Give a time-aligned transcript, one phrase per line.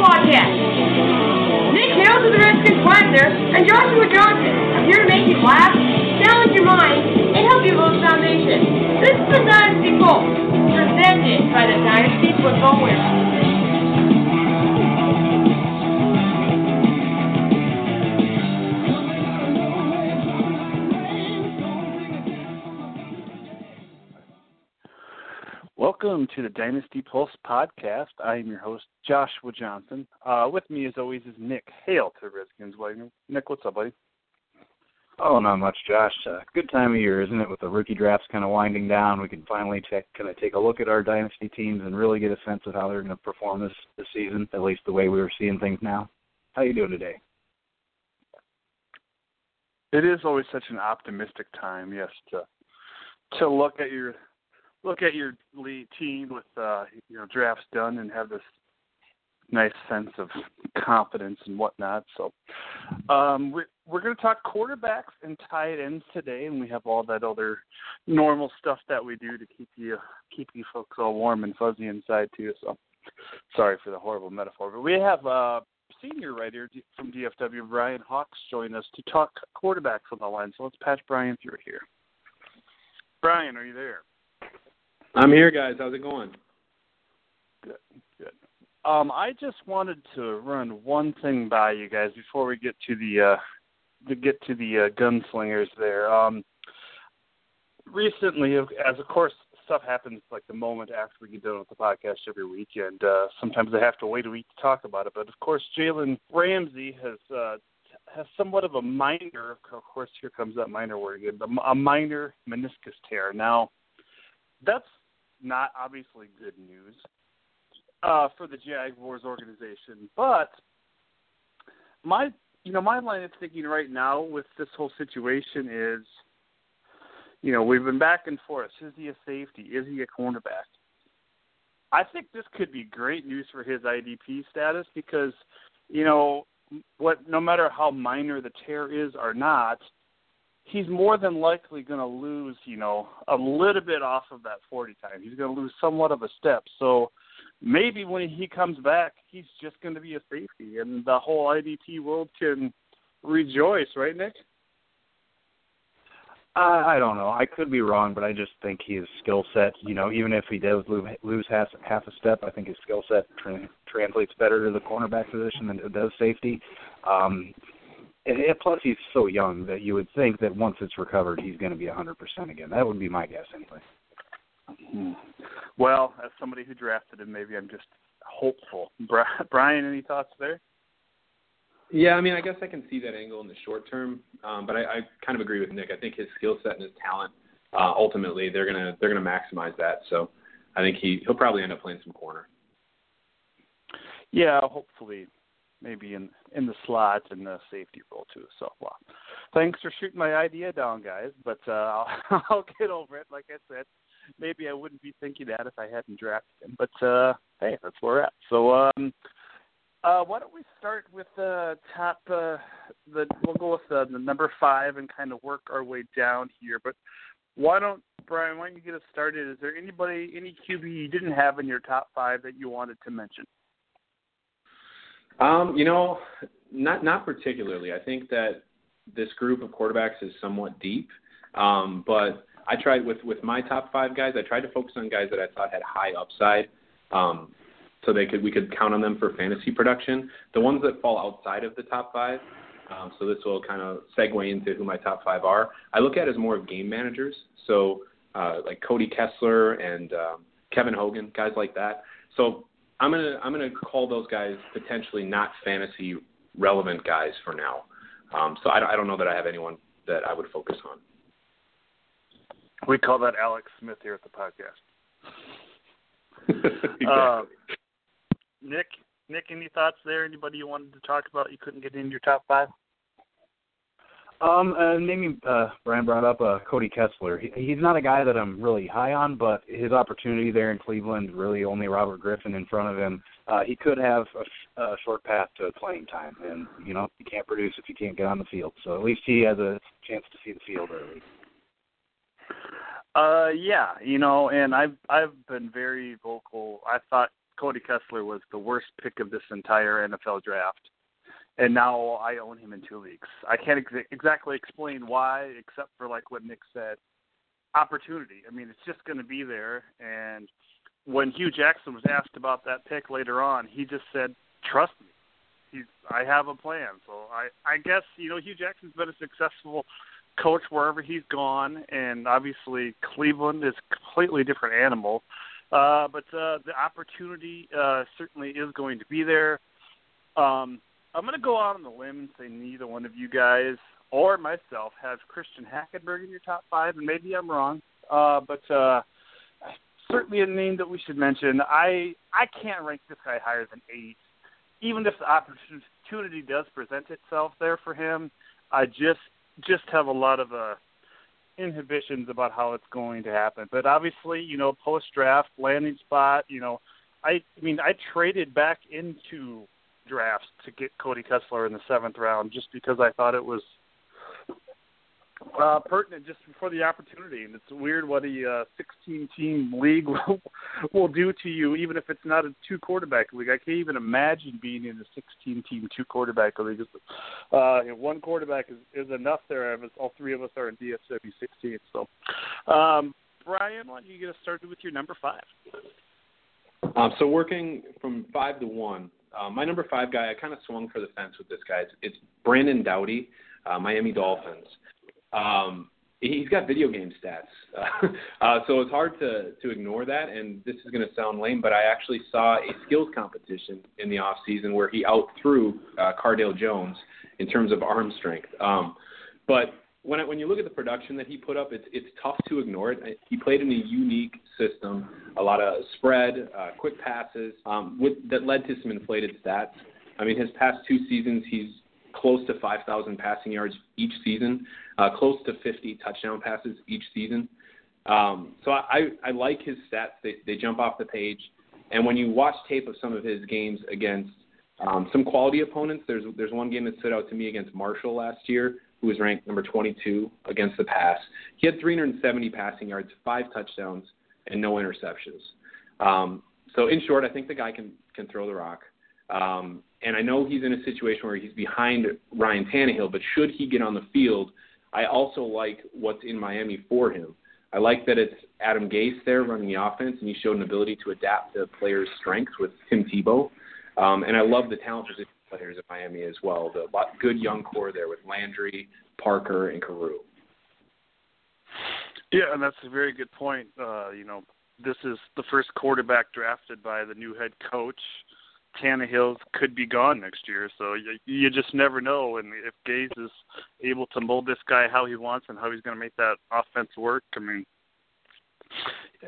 [0.00, 0.56] Podcast.
[1.76, 5.76] Nick Hales of the Redskins Quieter and Joshua Johnson are here to make you laugh,
[6.24, 8.96] challenge your mind, and help you build a foundation.
[9.04, 10.24] This is the Dynasty Pulse,
[10.72, 13.59] presented by the Dynasty Football Warehouse.
[26.02, 28.06] Welcome to the Dynasty Pulse podcast.
[28.24, 30.06] I am your host, Joshua Johnson.
[30.24, 32.74] Uh, with me, as always, is Nick Hale to Redskins.
[33.28, 33.92] Nick, what's up, buddy?
[35.18, 36.14] Oh, not much, Josh.
[36.26, 37.50] Uh, good time of year, isn't it?
[37.50, 40.54] With the rookie drafts kind of winding down, we can finally take, kind of take
[40.54, 43.14] a look at our dynasty teams and really get a sense of how they're going
[43.14, 44.48] to perform this this season.
[44.54, 46.08] At least the way we were seeing things now.
[46.54, 47.20] How you doing today?
[49.92, 52.44] It is always such an optimistic time, yes, to
[53.38, 54.14] to look at your
[54.82, 58.40] look at your lead team with uh, you know drafts done and have this
[59.52, 60.28] nice sense of
[60.84, 62.04] confidence and whatnot.
[62.16, 62.32] So
[63.08, 67.02] um, we're we're going to talk quarterbacks and tight ends today, and we have all
[67.04, 67.58] that other
[68.06, 69.98] normal stuff that we do to keep you
[70.34, 72.52] keep you folks all warm and fuzzy inside too.
[72.60, 72.76] So
[73.56, 75.60] sorry for the horrible metaphor, but we have uh,
[76.00, 80.52] senior writer from DFW Brian Hawks join us to talk quarterbacks on the line.
[80.56, 81.80] So let's patch Brian through here.
[83.22, 84.00] Brian, are you there?
[85.14, 85.74] I'm here, guys.
[85.78, 86.30] How's it going?
[87.64, 87.76] Good,
[88.18, 88.32] good.
[88.84, 92.96] Um, I just wanted to run one thing by you guys before we get to
[92.96, 93.36] the uh,
[94.08, 96.12] to get to the uh, gunslingers there.
[96.12, 96.44] Um,
[97.86, 99.32] recently, as of course
[99.64, 103.02] stuff happens like the moment after we get done with the podcast every week, and
[103.02, 105.12] uh, sometimes I have to wait a week to talk about it.
[105.14, 107.56] But of course, Jalen Ramsey has uh,
[108.14, 109.58] has somewhat of a minor.
[109.72, 111.38] Of course, here comes that minor word again.
[111.66, 113.32] A minor meniscus tear.
[113.32, 113.70] Now,
[114.64, 114.84] that's
[115.42, 116.94] not obviously good news
[118.02, 120.50] uh, for the Jaguars organization, but
[122.02, 122.30] my
[122.64, 126.06] you know my line of thinking right now with this whole situation is,
[127.42, 128.70] you know, we've been back and forth.
[128.80, 129.62] Is he a safety?
[129.62, 130.68] Is he a cornerback?
[131.92, 135.32] I think this could be great news for his IDP status because,
[135.88, 136.46] you know,
[136.98, 139.78] what no matter how minor the tear is or not,
[140.70, 144.58] he's more than likely going to lose, you know, a little bit off of that
[144.68, 145.22] 40 time.
[145.22, 146.64] He's going to lose somewhat of a step.
[146.78, 147.10] So
[147.60, 151.48] maybe when he comes back, he's just going to be a safety, and the whole
[151.48, 152.72] IDP world can
[153.22, 154.34] rejoice, right, Nick?
[156.56, 157.30] Uh, I don't know.
[157.30, 160.44] I could be wrong, but I just think his skill set, you know, even if
[160.50, 164.32] he does lose, lose half, half a step, I think his skill set tra- translates
[164.36, 166.60] better to the cornerback position than it does safety.
[167.08, 167.54] Um,
[168.30, 171.56] and, and plus, he's so young that you would think that once it's recovered, he's
[171.56, 172.14] going to be 100%
[172.48, 172.70] again.
[172.70, 173.80] That would be my guess, anyway.
[174.92, 175.12] Hmm.
[175.76, 177.86] Well, as somebody who drafted him, maybe I'm just
[178.24, 178.92] hopeful.
[179.50, 180.60] Brian, any thoughts there?
[181.92, 184.64] Yeah, I mean, I guess I can see that angle in the short term, um,
[184.64, 185.90] but I, I kind of agree with Nick.
[185.92, 187.32] I think his skill set and his talent,
[187.72, 190.02] uh, ultimately, they're gonna they're gonna maximize that.
[190.08, 190.30] So,
[190.76, 192.46] I think he he'll probably end up playing some corner.
[194.30, 195.26] Yeah, hopefully,
[195.82, 198.44] maybe in in the slot and the safety role too.
[198.58, 198.96] So, well,
[199.54, 201.30] thanks for shooting my idea down, guys.
[201.44, 203.26] But uh, I'll, I'll get over it.
[203.30, 203.84] Like I said,
[204.38, 206.76] maybe I wouldn't be thinking that if I hadn't drafted him.
[206.78, 208.32] But uh, hey, that's where we're at.
[208.48, 208.74] So.
[208.74, 209.12] um
[210.02, 212.20] uh, why don't we start with the top?
[212.26, 212.56] Uh,
[213.12, 216.48] the we'll go with the, the number five and kind of work our way down
[216.58, 216.78] here.
[216.82, 216.94] But
[217.54, 218.56] why don't Brian?
[218.56, 219.46] Why don't you get us started?
[219.50, 222.96] Is there anybody, any QB you didn't have in your top five that you wanted
[223.04, 223.44] to mention?
[225.40, 226.18] Um, you know,
[226.72, 227.92] not not particularly.
[227.92, 228.62] I think that
[229.16, 231.08] this group of quarterbacks is somewhat deep,
[231.54, 234.34] um, but I tried with with my top five guys.
[234.36, 236.68] I tried to focus on guys that I thought had high upside.
[237.10, 237.52] Um,
[238.04, 240.30] so they could we could count on them for fantasy production.
[240.54, 242.40] The ones that fall outside of the top five,
[242.90, 245.70] um, so this will kind of segue into who my top five are.
[245.92, 247.34] I look at as more of game managers,
[247.66, 248.02] so
[248.34, 252.04] uh, like Cody Kessler and um, Kevin Hogan, guys like that.
[252.36, 252.66] So
[253.00, 256.16] I'm gonna I'm gonna call those guys potentially not fantasy
[256.56, 257.84] relevant guys for now.
[258.38, 259.76] Um, so I, I don't know that I have anyone
[260.06, 260.98] that I would focus on.
[262.86, 264.80] We call that Alex Smith here at the podcast.
[266.48, 267.06] exactly.
[267.10, 267.42] Uh,
[268.62, 268.86] Nick,
[269.28, 270.24] Nick, any thoughts there?
[270.24, 272.68] Anybody you wanted to talk about you couldn't get into your top five?
[274.40, 277.38] Um, uh, maybe uh, Brian brought up uh, Cody Kessler.
[277.38, 280.78] He, he's not a guy that I'm really high on, but his opportunity there in
[280.78, 283.22] Cleveland, really only Robert Griffin in front of him.
[283.46, 284.24] Uh, he could have
[284.78, 287.94] a, a short path to playing time, and you know you can't produce if you
[287.94, 288.72] can't get on the field.
[288.82, 289.78] So at least he has a
[290.08, 291.20] chance to see the field early.
[293.14, 296.80] Uh, yeah, you know, and I've I've been very vocal.
[296.86, 297.28] I thought
[297.58, 300.80] Cody Kessler was the worst pick of this entire NFL draft,
[301.60, 303.28] and now I own him in two leagues.
[303.46, 306.96] I can't ex- exactly explain why, except for like what Nick said,
[307.74, 308.42] opportunity.
[308.48, 309.84] I mean, it's just going to be there.
[310.00, 310.48] And
[311.04, 314.34] when Hugh Jackson was asked about that pick later on, he just said,
[314.64, 315.08] "Trust me."
[315.70, 316.98] He's, I have a plan.
[317.06, 319.84] So I, I guess you know Hugh Jackson's been a successful
[320.42, 325.22] coach wherever he's gone, and obviously Cleveland is a completely different animal.
[325.70, 329.60] Uh, but uh, the opportunity uh, certainly is going to be there.
[330.36, 330.80] Um,
[331.14, 333.76] I'm going to go out on the limb and say neither one of you guys
[334.10, 337.80] or myself has Christian Hackenberg in your top five, and maybe I'm wrong,
[338.10, 339.02] uh, but uh,
[340.10, 341.60] certainly a name that we should mention.
[341.60, 344.16] I I can't rank this guy higher than eight,
[344.80, 348.30] even if the opportunity does present itself there for him.
[348.72, 349.20] I just
[349.66, 350.74] just have a lot of uh,
[351.58, 353.68] inhibitions about how it's going to happen.
[353.70, 356.80] But obviously, you know, post draft landing spot, you know,
[357.24, 359.66] I, I mean, I traded back into
[360.10, 363.62] drafts to get Cody Kessler in the seventh round just because I thought it was
[365.60, 367.44] uh, pertinent just before the opportunity.
[367.44, 370.40] And it's weird what a uh, 16 team league will,
[370.92, 373.48] will do to you, even if it's not a two quarterback league.
[373.48, 376.80] I can't even imagine being in a 16 team two quarterback league.
[377.52, 379.78] Uh, you know, one quarterback is, is enough there.
[379.98, 381.78] All three of us are in DFW 16.
[381.92, 383.14] So, um,
[383.44, 385.42] Brian, why don't you get us started with your number five?
[386.96, 390.58] Um, so working from five to one, uh, my number five guy, I kind of
[390.66, 391.80] swung for the fence with this guy.
[391.80, 393.28] It's, it's Brandon Doughty,
[393.66, 394.66] uh, Miami Dolphins.
[395.32, 395.90] Um,
[396.20, 397.42] he's got video game stats,
[397.78, 398.08] uh,
[398.44, 400.28] uh, so it's hard to to ignore that.
[400.28, 404.10] And this is going to sound lame, but I actually saw a skills competition in
[404.10, 406.96] the off season where he outthrew uh, Cardale Jones
[407.38, 408.48] in terms of arm strength.
[408.60, 408.96] Um,
[409.46, 412.06] but when it, when you look at the production that he put up, it's it's
[412.22, 413.20] tough to ignore it.
[413.28, 418.14] He played in a unique system, a lot of spread, uh, quick passes, um, with,
[418.30, 419.72] that led to some inflated stats.
[420.18, 421.70] I mean, his past two seasons, he's
[422.12, 424.66] close to 5,000 passing yards each season,
[424.98, 427.48] uh, close to 50 touchdown passes each season.
[428.06, 430.18] Um, so I, I like his stats.
[430.22, 431.40] They, they jump off the page.
[431.90, 434.30] And when you watch tape of some of his games against
[434.86, 438.14] um, some quality opponents, there's there's one game that stood out to me against Marshall
[438.14, 441.18] last year, who was ranked number 22 against the pass.
[441.56, 444.04] He had 370 passing yards, five touchdowns,
[444.46, 445.40] and no interceptions.
[446.00, 446.42] Um,
[446.74, 448.80] so in short, I think the guy can can throw the rock.
[449.30, 453.50] Um, and I know he's in a situation where he's behind Ryan Tannehill, but should
[453.50, 454.50] he get on the field,
[454.92, 457.34] I also like what's in Miami for him.
[457.72, 460.98] I like that it's Adam Gase there running the offense, and he showed an ability
[461.04, 463.50] to adapt to players' strengths with Tim Tebow.
[463.96, 466.70] Um, and I love the talent position players at Miami as well.
[466.72, 466.86] The
[467.20, 468.88] good young core there with Landry,
[469.22, 470.18] Parker, and Carew.
[472.32, 473.68] Yeah, and that's a very good point.
[473.78, 474.42] Uh, you know,
[474.82, 478.00] this is the first quarterback drafted by the new head coach
[478.78, 482.36] Tannehill could be gone next year, so you, you just never know.
[482.36, 483.30] And if Gase is
[483.82, 486.36] able to mold this guy how he wants and how he's going to make that
[486.52, 487.64] offense work, I mean,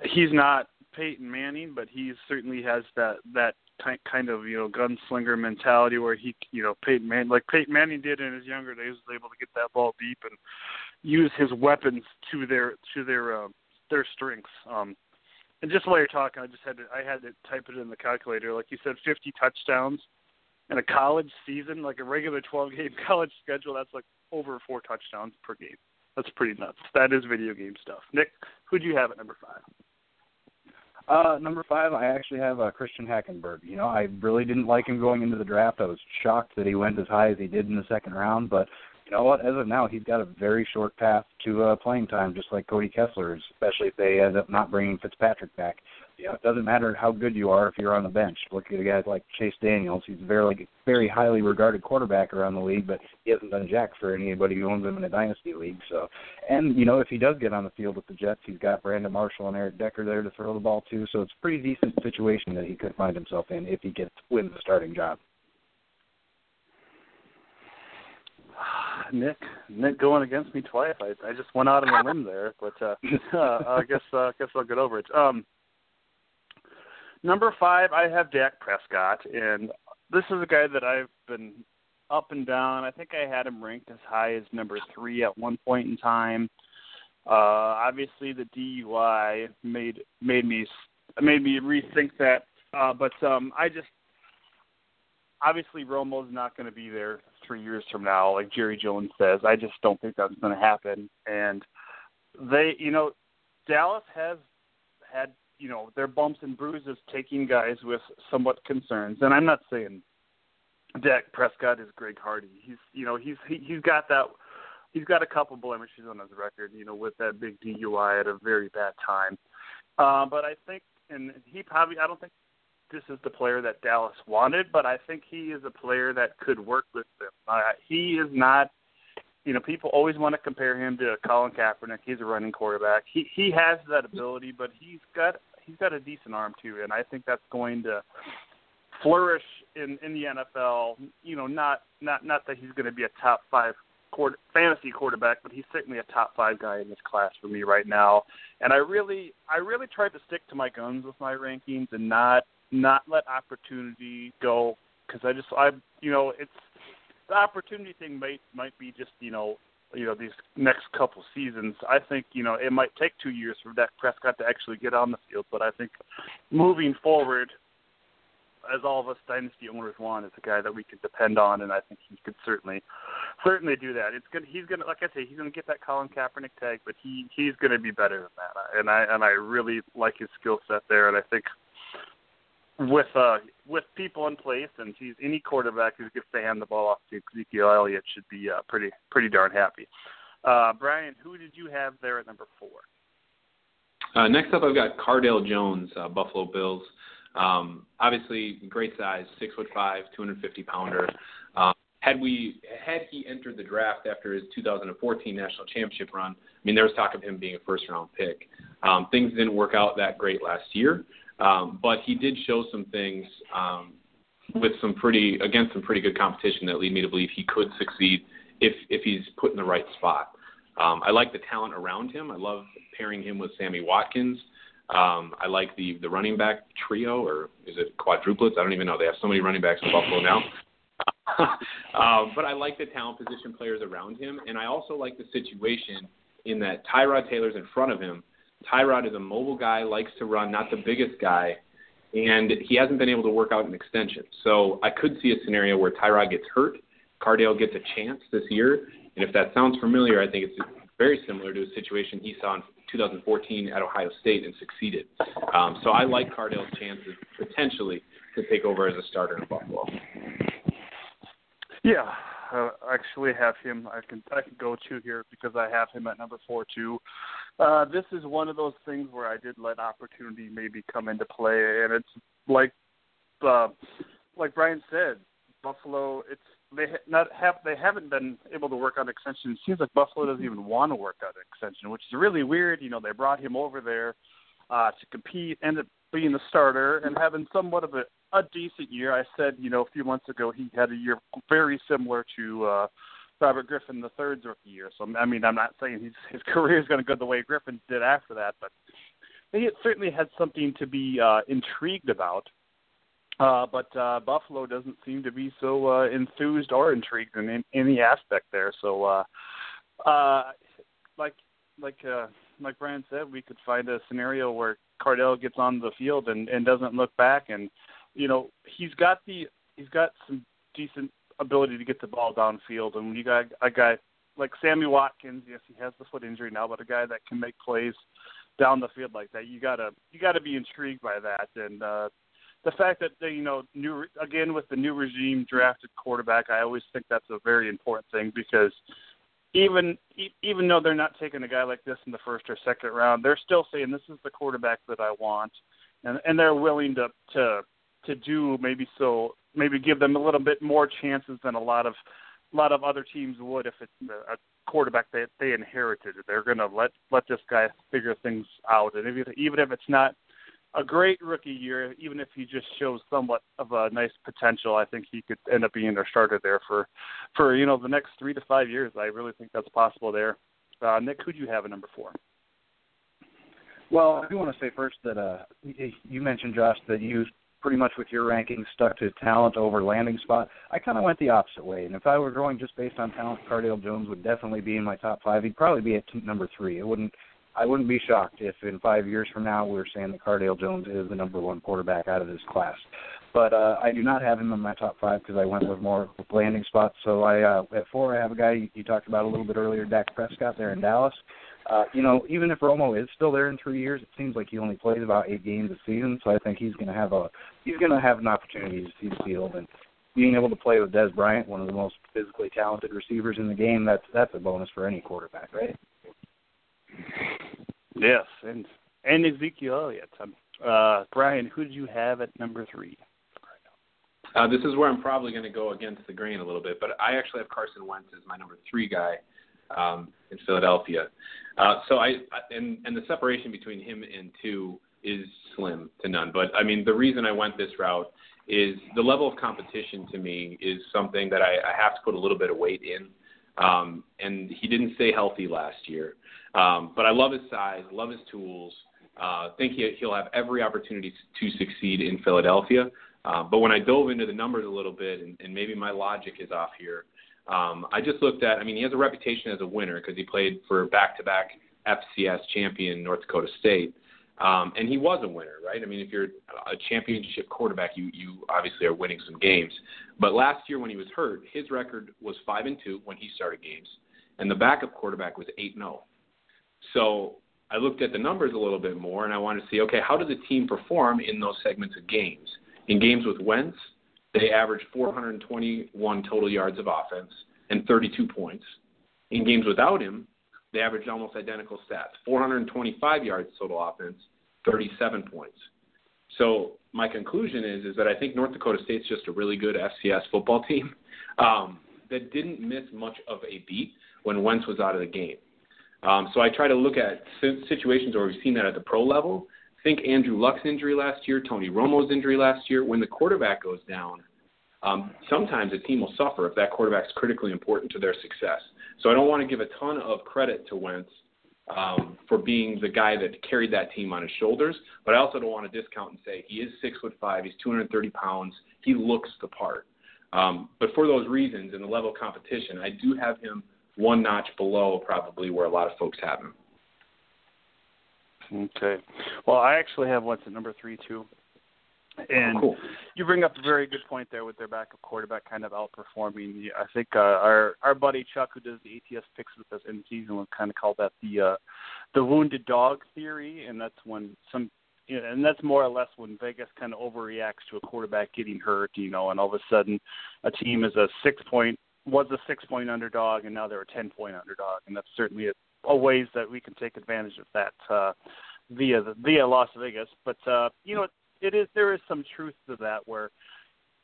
[0.04, 3.54] he's not Peyton Manning, but he certainly has that that
[4.10, 8.20] kind of you know gunslinger mentality where he you know Peyton like Peyton Manning did
[8.20, 10.38] in his younger days was able to get that ball deep and
[11.02, 13.48] use his weapons to their to their uh,
[13.90, 14.50] their strengths.
[14.68, 14.96] Um,
[15.62, 17.88] and just while you're talking, I just had to I had to type it in
[17.88, 18.52] the calculator.
[18.52, 20.00] Like you said, 50 touchdowns
[20.70, 23.74] in a college season, like a regular 12 game college schedule.
[23.74, 25.76] That's like over four touchdowns per game.
[26.16, 26.78] That's pretty nuts.
[26.94, 28.00] That is video game stuff.
[28.12, 28.32] Nick,
[28.64, 29.62] who do you have at number five?
[31.08, 33.60] Uh, number five, I actually have uh, Christian Hackenberg.
[33.62, 35.80] You know, I really didn't like him going into the draft.
[35.80, 38.50] I was shocked that he went as high as he did in the second round,
[38.50, 38.68] but
[39.06, 39.44] you know what?
[39.44, 42.66] As of now, he's got a very short path to uh, playing time, just like
[42.66, 45.78] Cody Kessler, is, especially if they end up not bringing Fitzpatrick back.
[46.18, 48.38] You know, it doesn't matter how good you are if you're on the bench.
[48.52, 50.04] Look at guys like Chase Daniels.
[50.06, 53.90] He's a very, very highly regarded quarterback around the league, but he hasn't done jack
[53.98, 55.78] for anybody who owns him in a dynasty league.
[55.90, 56.08] So,
[56.48, 58.82] and you know, if he does get on the field with the Jets, he's got
[58.82, 61.06] Brandon Marshall and Eric Decker there to throw the ball to.
[61.10, 64.14] So it's a pretty decent situation that he could find himself in if he gets
[64.30, 65.18] wins the starting job.
[69.12, 69.36] Nick,
[69.68, 70.94] Nick going against me twice.
[71.00, 72.94] I I just went out on a limb there, but uh,
[73.34, 75.06] uh I guess uh, I guess I'll get over it.
[75.14, 75.44] Um,
[77.22, 79.70] number five, I have Dak Prescott, and
[80.10, 81.52] this is a guy that I've been
[82.10, 82.84] up and down.
[82.84, 85.96] I think I had him ranked as high as number three at one point in
[85.96, 86.48] time.
[87.26, 90.66] Uh, obviously, the DUI made made me
[91.20, 92.44] made me rethink that.
[92.74, 93.88] Uh, but um, I just
[95.44, 99.40] obviously Romo's not going to be there three years from now, like Jerry Jones says.
[99.44, 101.08] I just don't think that's going to happen.
[101.26, 101.62] And
[102.50, 103.12] they, you know,
[103.66, 104.38] Dallas has
[105.12, 109.18] had you know their bumps and bruises taking guys with somewhat concerns.
[109.20, 110.02] And I'm not saying
[111.02, 112.48] Dak Prescott is Greg Hardy.
[112.60, 114.26] He's you know he's he, he's got that
[114.92, 116.72] he's got a couple blemishes on his record.
[116.74, 119.38] You know with that big DUI at a very bad time.
[119.98, 122.32] Uh, but I think and he probably I don't think
[122.92, 126.38] this is the player that Dallas wanted, but I think he is a player that
[126.38, 127.30] could work with them.
[127.48, 128.70] Uh, he is not
[129.44, 131.98] you know, people always want to compare him to Colin Kaepernick.
[132.04, 133.02] He's a running quarterback.
[133.12, 136.92] He he has that ability, but he's got he's got a decent arm too, and
[136.92, 138.02] I think that's going to
[139.02, 139.42] flourish
[139.74, 140.96] in in the NFL.
[141.24, 143.74] You know, not not not that he's going to be a top five
[144.12, 147.64] quarter, fantasy quarterback, but he's certainly a top five guy in this class for me
[147.64, 148.22] right now.
[148.60, 152.08] And I really I really tried to stick to my guns with my rankings and
[152.08, 154.76] not not let opportunity go
[155.06, 156.50] because I just I you know it's
[157.28, 159.58] the opportunity thing might might be just you know
[159.94, 161.74] you know these next couple seasons.
[161.88, 164.94] I think you know it might take two years for Dak Prescott to actually get
[164.94, 165.90] on the field, but I think
[166.50, 167.50] moving forward,
[168.74, 171.60] as all of us dynasty owners want, is a guy that we can depend on,
[171.60, 172.82] and I think he could certainly
[173.44, 174.14] certainly do that.
[174.14, 174.46] It's good.
[174.48, 177.54] He's gonna like I say, he's gonna get that Colin Kaepernick tag, but he he's
[177.60, 181.08] gonna be better than that, and I and I really like his skill set there,
[181.08, 181.44] and I think
[182.88, 186.66] with uh with people in place and he's any quarterback who gets to hand the
[186.66, 189.86] ball off to Ezekiel Elliott should be uh, pretty pretty darn happy.
[190.44, 192.70] Uh, Brian, who did you have there at number four?
[194.14, 196.82] Uh, next up, I've got Cardale Jones, uh, Buffalo Bills.
[197.34, 201.08] Um, obviously, great size, six foot five, 250 pounder.
[201.56, 206.60] Um, had we had he entered the draft after his 2014 national championship run, I
[206.64, 208.48] mean, there was talk of him being a first round pick.
[208.82, 211.04] Um, things didn't work out that great last year.
[211.38, 213.94] Um, but he did show some things um,
[214.54, 217.68] with some pretty against some pretty good competition that lead me to believe he could
[217.78, 218.22] succeed
[218.60, 220.32] if if he's put in the right spot.
[220.80, 222.30] Um, I like the talent around him.
[222.30, 222.64] I love
[222.96, 224.38] pairing him with Sammy Watkins.
[224.90, 228.58] Um, I like the the running back trio, or is it quadruplets?
[228.58, 228.98] I don't even know.
[228.98, 230.42] They have so many running backs in Buffalo now.
[231.38, 235.24] um, but I like the talent position players around him, and I also like the
[235.32, 236.08] situation
[236.44, 238.22] in that Tyrod Taylor's in front of him,
[238.70, 241.56] Tyrod is a mobile guy, likes to run, not the biggest guy,
[242.14, 244.24] and he hasn't been able to work out an extension.
[244.44, 246.76] So I could see a scenario where Tyrod gets hurt,
[247.20, 250.58] Cardale gets a chance this year, and if that sounds familiar, I think it's
[250.98, 255.06] very similar to a situation he saw in 2014 at Ohio State and succeeded.
[255.54, 258.02] Um, so I like Cardale's chances potentially
[258.34, 259.84] to take over as a starter in Buffalo.
[261.82, 262.12] Yeah,
[262.52, 263.88] uh, actually have him.
[263.92, 266.98] I can I can go to here because I have him at number four too.
[267.58, 271.24] Uh, this is one of those things where I did let opportunity maybe come into
[271.26, 272.08] play, and it's
[272.48, 272.72] like
[273.46, 273.68] uh,
[274.36, 275.16] like Brian said,
[275.62, 276.22] Buffalo.
[276.30, 276.40] It's
[276.74, 279.52] they ha- not have they haven't been able to work on extension.
[279.52, 282.80] It seems like Buffalo doesn't even want to work on extension, which is really weird.
[282.82, 284.14] You know, they brought him over there
[284.70, 288.04] uh, to compete, ended up being the starter and having somewhat of a,
[288.36, 289.12] a decent year.
[289.14, 291.18] I said, you know, a few months ago he had a year
[291.48, 292.86] very similar to uh,
[293.42, 294.90] Robert Griffin third's rookie year.
[294.96, 297.42] So I mean, I'm not saying his his career is going to go the way
[297.42, 298.70] Griffin did after that, but
[299.52, 302.48] he certainly had something to be uh, intrigued about.
[303.40, 307.64] Uh, but uh, Buffalo doesn't seem to be so uh, enthused or intrigued in, in
[307.74, 308.72] any aspect there.
[308.80, 309.24] So, uh,
[310.06, 310.44] uh,
[311.18, 311.34] like
[311.80, 312.26] like uh,
[312.60, 316.48] like Brian said, we could find a scenario where Cardale gets on the field and,
[316.48, 317.68] and doesn't look back, and
[318.14, 320.44] you know he's got the he's got some
[320.74, 321.10] decent
[321.42, 322.96] ability to get the ball downfield.
[322.96, 323.98] And when you got a guy
[324.36, 327.38] like Sammy Watkins, yes, he has the foot injury now, but a guy that can
[327.38, 327.94] make plays
[328.58, 331.48] down the field like that, you gotta you gotta be intrigued by that.
[331.56, 332.08] And uh,
[332.64, 336.60] the fact that they, you know, new again with the new regime drafted quarterback, I
[336.60, 338.72] always think that's a very important thing because
[339.54, 339.98] even
[340.42, 343.24] even though they're not taking a guy like this in the first or second round,
[343.24, 345.52] they're still saying this is the quarterback that I want,
[346.04, 347.62] and and they're willing to to
[348.06, 351.86] to do maybe so maybe give them a little bit more chances than a lot
[351.86, 351.94] of
[352.52, 354.36] a lot of other teams would if it's a,
[354.70, 356.14] quarterback that they inherited.
[356.26, 359.82] They're going to let let this guy figure things out, and if, even if it's
[359.88, 360.14] not
[360.74, 364.84] a great rookie year, even if he just shows somewhat of a nice potential, I
[364.86, 366.88] think he could end up being their starter there for
[367.36, 368.92] for you know the next three to five years.
[368.96, 370.36] I really think that's possible there.
[370.80, 372.12] Uh, Nick, who do you have at number four?
[373.90, 377.24] Well, I do want to say first that uh, you mentioned Josh that you
[377.62, 380.48] pretty much with your rankings stuck to talent over landing spot.
[380.70, 383.12] I kind of went the opposite way, and if I were going just based on
[383.12, 385.44] talent, Cardale Jones would definitely be in my top five.
[385.44, 386.78] He'd probably be at number three.
[386.78, 387.12] It wouldn't.
[387.54, 390.58] I wouldn't be shocked if in five years from now we are saying that Cardale
[390.58, 392.76] Jones is the number one quarterback out of this class.
[393.34, 395.78] But uh, I do not have him in my top five because I went with
[395.78, 396.94] more landing spots.
[397.04, 399.56] So I uh, at four I have a guy you talked about a little bit
[399.56, 401.14] earlier, Dak Prescott there in Dallas.
[401.70, 404.48] Uh, you know, even if Romo is still there in three years, it seems like
[404.50, 406.18] he only plays about eight games a season.
[406.24, 407.30] So I think he's going to have a
[407.64, 409.66] he's going to have an opportunity to see the field and
[410.14, 413.48] being able to play with Dez Bryant, one of the most physically talented receivers in
[413.48, 413.84] the game.
[413.84, 415.76] That's that's a bonus for any quarterback, right?
[417.96, 418.66] Yes, and
[419.04, 420.10] and Ezekiel Elliott.
[420.20, 422.96] Um, uh, Brian, who did you have at number three?
[424.34, 426.80] Uh, this is where I'm probably going to go against the grain a little bit,
[426.80, 429.16] but I actually have Carson Wentz as my number three guy
[429.76, 431.08] um, in Philadelphia.
[431.58, 432.16] Uh, so I
[432.50, 435.26] and and the separation between him and two is
[435.56, 436.30] slim to none.
[436.32, 438.10] But I mean, the reason I went this route
[438.48, 442.14] is the level of competition to me is something that I, I have to put
[442.14, 443.08] a little bit of weight in.
[443.58, 446.14] Um, and he didn't stay healthy last year.
[446.54, 448.72] Um, but I love his size, love his tools.
[449.20, 452.90] Uh, think he, he'll have every opportunity to succeed in Philadelphia.
[453.24, 455.90] Uh, but when I dove into the numbers a little bit, and, and maybe my
[455.90, 457.04] logic is off here,
[457.48, 458.58] um, I just looked at.
[458.58, 461.50] I mean, he has a reputation as a winner because he played for back-to-back
[461.86, 463.94] FCS champion North Dakota State,
[464.38, 465.82] um, and he was a winner, right?
[465.82, 469.72] I mean, if you're a championship quarterback, you you obviously are winning some games.
[470.20, 473.30] But last year when he was hurt, his record was five and two when he
[473.34, 473.88] started games,
[474.38, 476.02] and the backup quarterback was eight and zero.
[476.02, 476.04] Oh.
[476.94, 477.36] So
[477.72, 480.00] I looked at the numbers a little bit more, and I wanted to see, okay,
[480.06, 482.48] how did the team perform in those segments of games?
[482.88, 483.76] In games with Wentz,
[484.34, 487.30] they averaged 421 total yards of offense
[487.70, 488.64] and 32 points.
[489.30, 490.26] In games without him,
[490.72, 494.16] they averaged almost identical stats 425 yards total offense,
[494.64, 495.56] 37 points.
[496.38, 499.76] So my conclusion is is that I think North Dakota State's just a really good
[499.76, 500.94] FCS football team
[501.38, 501.78] um,
[502.10, 505.36] that didn't miss much of a beat when Wentz was out of the game.
[506.02, 507.22] Um, so I try to look at
[507.68, 509.46] situations where we've seen that at the pro level.
[509.82, 512.84] Think Andrew Luck's injury last year, Tony Romo's injury last year.
[512.84, 514.22] When the quarterback goes down,
[514.82, 518.60] um, sometimes a team will suffer if that quarterback's critically important to their success.
[519.00, 521.10] So I don't want to give a ton of credit to Wentz
[521.74, 525.38] um, for being the guy that carried that team on his shoulders, but I also
[525.38, 528.94] don't want to discount and say he is six foot five, he's 230 pounds, he
[528.94, 529.86] looks the part.
[530.32, 533.62] Um, but for those reasons and the level of competition, I do have him
[533.96, 536.54] one notch below probably where a lot of folks have him.
[538.54, 539.02] Okay.
[539.46, 541.26] Well, I actually have Wentz at number three too.
[542.28, 542.76] And oh, cool.
[543.16, 546.66] you bring up a very good point there with their backup quarterback kind of outperforming.
[546.76, 550.04] I think uh, our our buddy Chuck, who does the ATS picks with us in
[550.10, 551.56] season, would kind of call that the uh,
[552.14, 554.70] the wounded dog theory, and that's when some
[555.06, 558.32] you know, and that's more or less when Vegas kind of overreacts to a quarterback
[558.34, 559.98] getting hurt, you know, and all of a sudden
[560.44, 563.86] a team is a six point was a six point underdog and now they're a
[563.86, 565.52] ten point underdog, and that's certainly a,
[565.84, 568.12] a ways that we can take advantage of that uh,
[568.70, 570.08] via the, via Las Vegas.
[570.24, 571.06] But uh, you know,
[571.40, 573.30] it is there is some truth to that where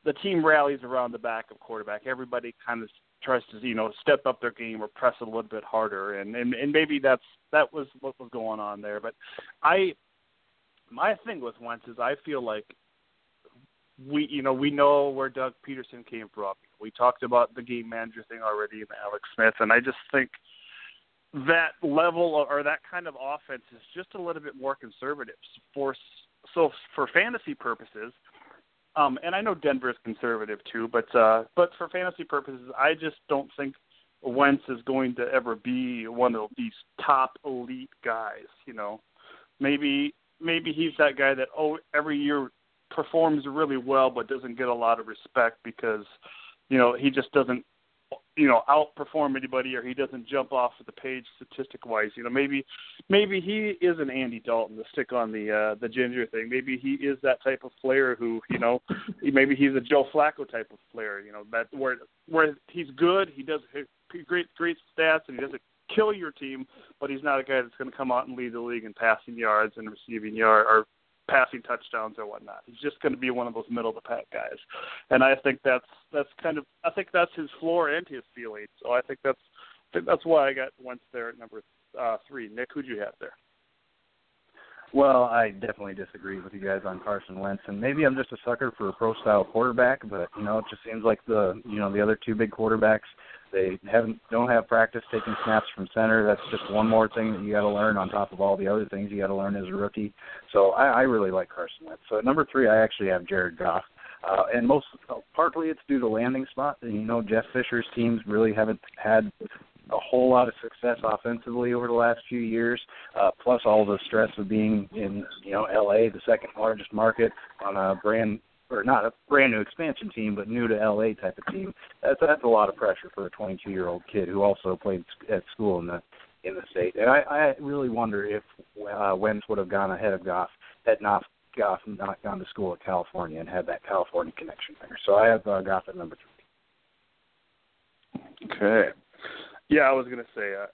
[0.05, 2.03] the team rallies around the backup quarterback.
[2.07, 2.89] Everybody kind of
[3.23, 6.35] tries to you know step up their game or press a little bit harder, and
[6.37, 9.01] and, and maybe that's that was what was going on there.
[9.01, 9.15] But
[9.63, 9.95] I
[10.91, 12.65] my thing with Wentz is I feel like
[14.07, 16.55] we you know we know where Doug Pederson came from.
[16.81, 20.31] We talked about the game manager thing already and Alex Smith, and I just think
[21.35, 25.35] that level or that kind of offense is just a little bit more conservative
[25.75, 25.95] for
[26.55, 28.13] so for fantasy purposes,
[28.97, 32.95] um, and I know Denver is conservative too, but uh, but for fantasy purposes, I
[32.95, 33.75] just don't think
[34.23, 36.73] Wentz is going to ever be one of these
[37.05, 38.49] top elite guys.
[38.67, 39.01] You know,
[39.61, 42.51] maybe maybe he's that guy that oh every year
[42.91, 46.05] performs really well but doesn't get a lot of respect because
[46.69, 47.65] you know he just doesn't
[48.39, 52.23] you know outperform anybody or he doesn't jump off of the page statistic wise you
[52.23, 52.65] know maybe
[53.09, 56.49] maybe he is an Andy Dalton to stick on the uh the ginger thing.
[56.49, 58.81] Maybe he is that type of player who you know
[59.23, 61.97] maybe he's a Joe Flacco type of player you know that where
[62.29, 63.61] where he's good he does
[64.27, 65.63] great great stats and he doesn't
[65.95, 66.67] kill your team
[67.01, 68.95] but he's not a guy that's going to come out and lead the league in
[68.95, 70.87] passing yards and receiving yard or
[71.29, 72.63] passing touchdowns or whatnot.
[72.67, 74.59] He's just going to be one of those middle of the pack guys,
[75.11, 78.67] and I think that's that's kind of I think that's his floor and his ceiling.
[78.83, 79.41] So I think that's
[79.93, 81.63] I think that's why I got Wentz there at number
[81.99, 82.49] uh, three.
[82.49, 83.33] Nick, who'd you have there?
[84.95, 88.39] Well, I definitely disagree with you guys on Carson Wentz, and maybe I'm just a
[88.45, 91.79] sucker for a pro style quarterback, but you know, it just seems like the you
[91.79, 93.01] know the other two big quarterbacks
[93.53, 96.27] they haven't don't have practice taking snaps from center.
[96.27, 98.69] That's just one more thing that you got to learn on top of all the
[98.69, 100.13] other things you got to learn as a rookie.
[100.53, 102.03] So I, I really like Carson Wentz.
[102.09, 103.85] So at number three, I actually have Jared Goff.
[104.29, 104.87] Uh, and most
[105.35, 106.79] partly it's due to landing spot.
[106.83, 109.31] And you know, Jeff Fisher's teams really haven't had
[109.91, 112.81] a whole lot of success offensively over the last few years.
[113.19, 117.33] Uh, plus all the stress of being in you know L.A., the second largest market
[117.65, 121.39] on a brand or not a brand new expansion team, but new to LA type
[121.39, 121.73] of team.
[122.03, 125.05] That's that's a lot of pressure for a 22 year old kid who also played
[125.31, 126.03] at school in the
[126.45, 126.95] in the state.
[126.97, 128.43] And I, I really wonder if
[128.93, 130.51] uh, Wentz would have gone ahead of Goff
[130.85, 131.25] had not
[131.57, 134.99] Goff not gone to school at California and had that California connection there.
[135.05, 136.29] So I have uh, Goff at number three.
[138.51, 138.91] Okay.
[139.69, 140.67] Yeah, I was gonna say uh,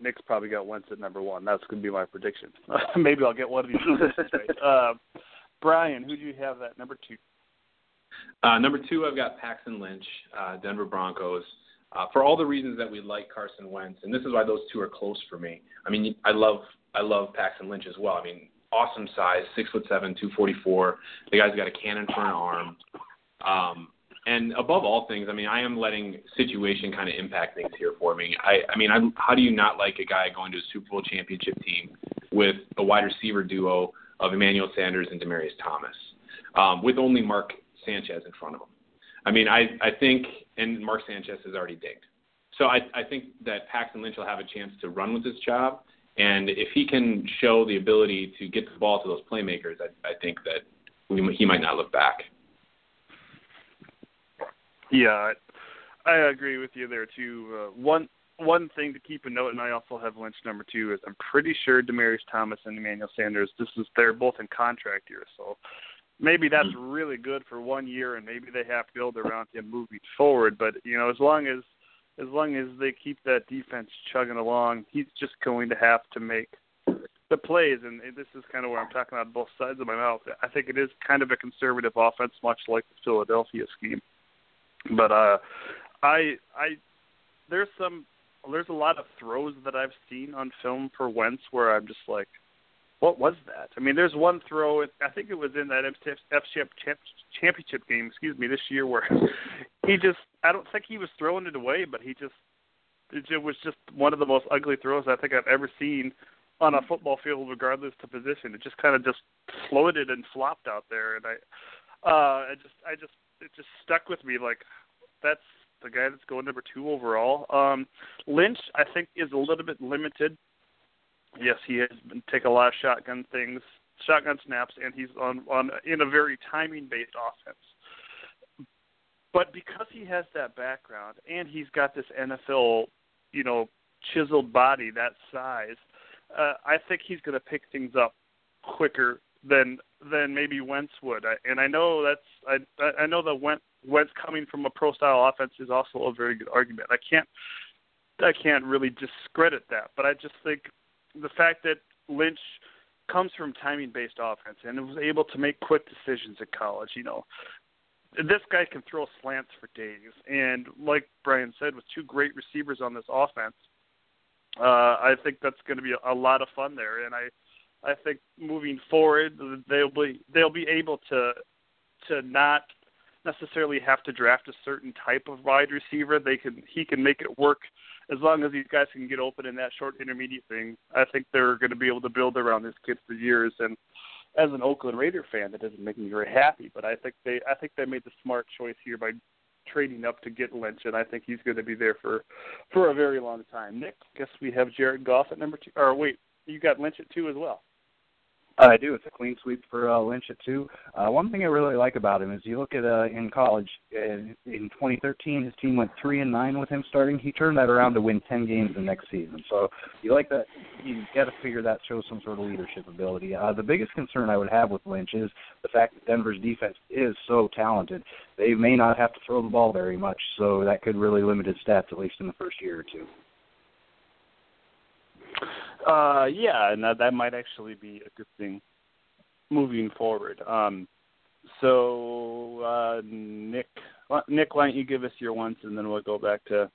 [0.00, 1.44] Nick's probably got Wentz at number one.
[1.44, 2.50] That's gonna be my prediction.
[2.96, 3.80] Maybe I'll get one of these
[4.32, 4.62] right.
[4.62, 4.94] Uh,
[5.62, 7.16] Brian, who do you have at number two?
[8.42, 10.04] Uh, number two, I've got Paxton Lynch,
[10.38, 11.44] uh, Denver Broncos.
[11.92, 14.60] Uh, for all the reasons that we like Carson Wentz, and this is why those
[14.72, 15.60] two are close for me.
[15.86, 16.62] I mean, I love
[16.94, 18.14] I love Paxton Lynch as well.
[18.14, 20.98] I mean, awesome size, six foot seven, two forty four.
[21.30, 22.76] The guy's got a cannon for an arm.
[23.46, 23.88] Um,
[24.24, 27.92] and above all things, I mean, I am letting situation kind of impact things here
[27.98, 28.36] for me.
[28.42, 30.86] I, I mean, I'm, how do you not like a guy going to a Super
[30.90, 31.90] Bowl championship team
[32.32, 35.96] with a wide receiver duo of Emmanuel Sanders and Demaryius Thomas,
[36.54, 37.52] um, with only Mark
[37.84, 38.68] Sanchez in front of him?
[39.26, 42.06] I mean, I, I think, and Mark Sanchez is already digged.
[42.58, 45.38] So I, I think that Paxton Lynch will have a chance to run with this
[45.44, 45.80] job.
[46.18, 50.08] And if he can show the ability to get the ball to those playmakers, I,
[50.08, 50.62] I think that
[51.08, 52.18] we, he might not look back.
[54.90, 55.32] Yeah,
[56.04, 57.48] I agree with you there too.
[57.54, 58.08] Uh, one
[58.44, 61.16] one thing to keep a note, and I also have Lynch number two, is I'm
[61.30, 63.50] pretty sure Demaryius Thomas and Emmanuel Sanders.
[63.58, 65.56] This is they're both in contract years, so
[66.20, 66.90] maybe that's mm-hmm.
[66.90, 70.56] really good for one year, and maybe they have to build around him moving forward.
[70.58, 71.62] But you know, as long as
[72.18, 76.20] as long as they keep that defense chugging along, he's just going to have to
[76.20, 76.48] make
[77.30, 77.78] the plays.
[77.84, 80.20] And this is kind of where I'm talking about both sides of my mouth.
[80.42, 84.00] I think it is kind of a conservative offense, much like the Philadelphia scheme.
[84.96, 85.38] But uh,
[86.02, 86.76] I I
[87.48, 88.04] there's some
[88.50, 92.00] there's a lot of throws that I've seen on film for Wentz where I'm just
[92.08, 92.28] like,
[93.00, 93.70] what was that?
[93.76, 94.82] I mean, there's one throw.
[94.82, 96.44] I think it was in that FCS
[97.40, 99.08] championship game, excuse me, this year where
[99.86, 100.18] he just.
[100.44, 102.34] I don't think he was throwing it away, but he just.
[103.12, 106.12] It was just one of the most ugly throws I think I've ever seen
[106.60, 108.54] on a football field, regardless to position.
[108.54, 109.18] It just kind of just
[109.68, 114.08] floated and flopped out there, and I, uh, I just, I just, it just stuck
[114.08, 114.38] with me.
[114.40, 114.58] Like,
[115.22, 115.42] that's
[115.82, 117.46] the guy that's going number two overall.
[117.50, 117.86] Um,
[118.26, 120.36] Lynch, I think, is a little bit limited
[121.40, 123.60] yes, he has been take a lot of shotgun things,
[124.06, 127.56] shotgun snaps, and he's on on in a very timing based offense.
[129.32, 132.84] But because he has that background and he's got this NFL,
[133.32, 133.68] you know,
[134.12, 135.76] chiseled body that size,
[136.38, 138.14] uh, I think he's going to pick things up
[138.62, 139.78] quicker than
[140.10, 141.24] than maybe Wentz would.
[141.24, 144.92] I, and I know that's I I know that Wentz, Wentz coming from a pro
[144.92, 146.88] style offense is also a very good argument.
[146.90, 147.28] I can't
[148.20, 150.62] I can't really discredit that, but I just think
[151.20, 152.38] the fact that Lynch
[153.10, 157.02] comes from timing based offense and was able to make quick decisions at college, you
[157.02, 157.24] know.
[158.14, 160.12] This guy can throw slants for days.
[160.30, 163.54] And like Brian said, with two great receivers on this offense,
[164.60, 164.64] uh,
[165.00, 167.06] I think that's to be a lot of fun there.
[167.06, 167.28] And I,
[167.82, 171.32] I think moving forward, they'll be they'll be able to
[172.08, 172.64] to not
[173.24, 176.18] necessarily have to draft a certain type of wide receiver.
[176.18, 177.60] They can he can make it work
[178.10, 181.26] as long as these guys can get open in that short intermediate thing, I think
[181.32, 183.52] they're going to be able to build around this kid for years.
[183.58, 183.76] And
[184.36, 186.70] as an Oakland Raider fan, that doesn't make me very happy.
[186.74, 189.12] But I think they, I think they made the smart choice here by
[189.68, 192.24] trading up to get Lynch, and I think he's going to be there for
[192.72, 193.78] for a very long time.
[193.78, 195.70] Nick, guess we have Jared Goff at number two.
[195.76, 197.62] Or wait, you got Lynch at two as well.
[198.58, 198.94] I do.
[198.94, 200.68] It's a clean sweep for uh, Lynch at two.
[200.94, 203.68] Uh, one thing I really like about him is you look at uh, in college
[203.94, 204.14] uh,
[204.46, 207.18] in 2013, his team went three and nine with him starting.
[207.18, 209.42] He turned that around to win 10 games the next season.
[209.48, 209.68] So
[210.02, 210.46] you like that.
[210.84, 213.34] You got to figure that shows some sort of leadership ability.
[213.34, 215.30] Uh, the biggest concern I would have with Lynch is
[215.62, 218.02] the fact that Denver's defense is so talented.
[218.36, 221.46] They may not have to throw the ball very much, so that could really limit
[221.46, 223.06] his stats at least in the first year or two.
[225.86, 228.60] Uh, yeah, and that, that might actually be a good thing
[229.50, 230.40] moving forward.
[230.46, 230.86] Um,
[231.60, 233.68] so, uh, Nick,
[234.28, 236.70] Nick, why don't you give us your ones, and then we'll go back to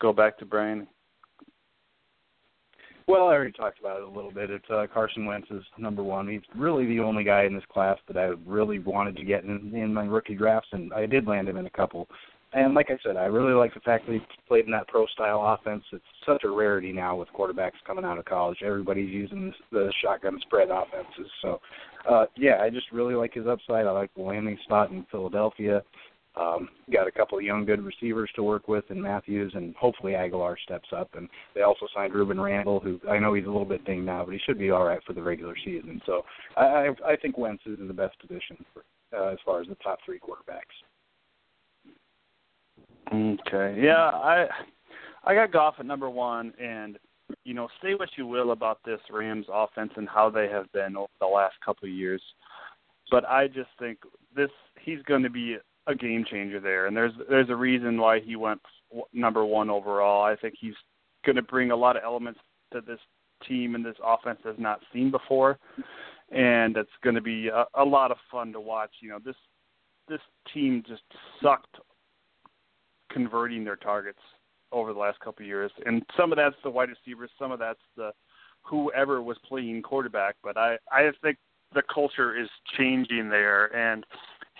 [0.00, 0.86] go back to Brian.
[3.06, 4.50] Well, I already talked about it a little bit.
[4.50, 6.28] It's uh, Carson Wentz is number one.
[6.28, 9.74] He's really the only guy in this class that I really wanted to get in,
[9.74, 12.08] in my rookie drafts, and I did land him in a couple.
[12.52, 15.06] And like I said, I really like the fact that he played in that pro
[15.06, 15.84] style offense.
[15.92, 18.58] It's such a rarity now with quarterbacks coming out of college.
[18.64, 21.30] Everybody's using the shotgun spread offenses.
[21.42, 21.60] So,
[22.10, 23.86] uh, yeah, I just really like his upside.
[23.86, 25.82] I like the landing spot in Philadelphia.
[26.36, 30.12] Um, got a couple of young good receivers to work with in Matthews, and hopefully
[30.12, 31.10] Agholor steps up.
[31.14, 34.24] And they also signed Rueben Randle, who I know he's a little bit dinged now,
[34.24, 36.00] but he should be all right for the regular season.
[36.06, 36.22] So
[36.56, 38.84] I, I, I think Wentz is in the best position for,
[39.16, 40.74] uh, as far as the top three quarterbacks.
[43.12, 43.80] Okay.
[43.80, 44.46] Yeah, I
[45.24, 46.98] I got Goff at number one, and
[47.44, 50.96] you know, say what you will about this Rams offense and how they have been
[50.96, 52.22] over the last couple of years,
[53.10, 53.98] but I just think
[54.34, 58.20] this he's going to be a game changer there, and there's there's a reason why
[58.20, 58.60] he went
[59.12, 60.22] number one overall.
[60.24, 60.74] I think he's
[61.24, 62.40] going to bring a lot of elements
[62.72, 63.00] to this
[63.46, 65.58] team and this offense has not seen before,
[66.30, 68.90] and it's going to be a, a lot of fun to watch.
[69.00, 69.36] You know, this
[70.08, 70.20] this
[70.52, 71.02] team just
[71.42, 71.76] sucked
[73.10, 74.20] converting their targets
[74.72, 77.58] over the last couple of years, and some of that's the wide receivers, some of
[77.58, 78.12] that's the
[78.62, 80.36] whoever was playing quarterback.
[80.42, 81.38] But I I think
[81.74, 84.04] the culture is changing there, and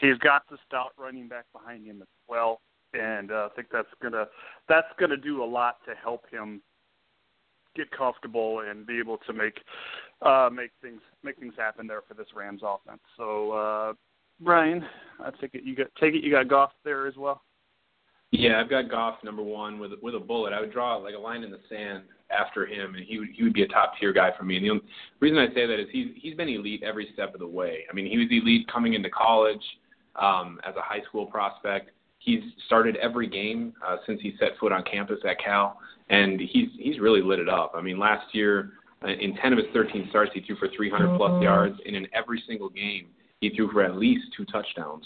[0.00, 2.60] he's got the stout running back behind him as well,
[2.94, 4.26] and uh, I think that's gonna
[4.68, 6.60] that's gonna do a lot to help him
[7.76, 9.60] get comfortable and be able to make
[10.22, 13.00] uh, make things make things happen there for this Rams offense.
[13.16, 13.92] So, uh,
[14.40, 14.84] Brian,
[15.20, 17.42] I take it you got take it you got Goff there as well.
[18.32, 20.52] Yeah, I've got Goff number one with with a bullet.
[20.52, 23.42] I would draw like a line in the sand after him, and he would he
[23.42, 24.56] would be a top tier guy for me.
[24.56, 24.82] And the only
[25.18, 27.84] reason I say that is he's he's been elite every step of the way.
[27.90, 29.62] I mean, he was elite coming into college
[30.14, 31.90] um, as a high school prospect.
[32.18, 36.68] He's started every game uh, since he set foot on campus at Cal, and he's
[36.78, 37.72] he's really lit it up.
[37.74, 41.16] I mean, last year uh, in 10 of his 13 starts, he threw for 300
[41.16, 41.42] plus mm-hmm.
[41.42, 43.06] yards, and in every single game,
[43.40, 45.04] he threw for at least two touchdowns.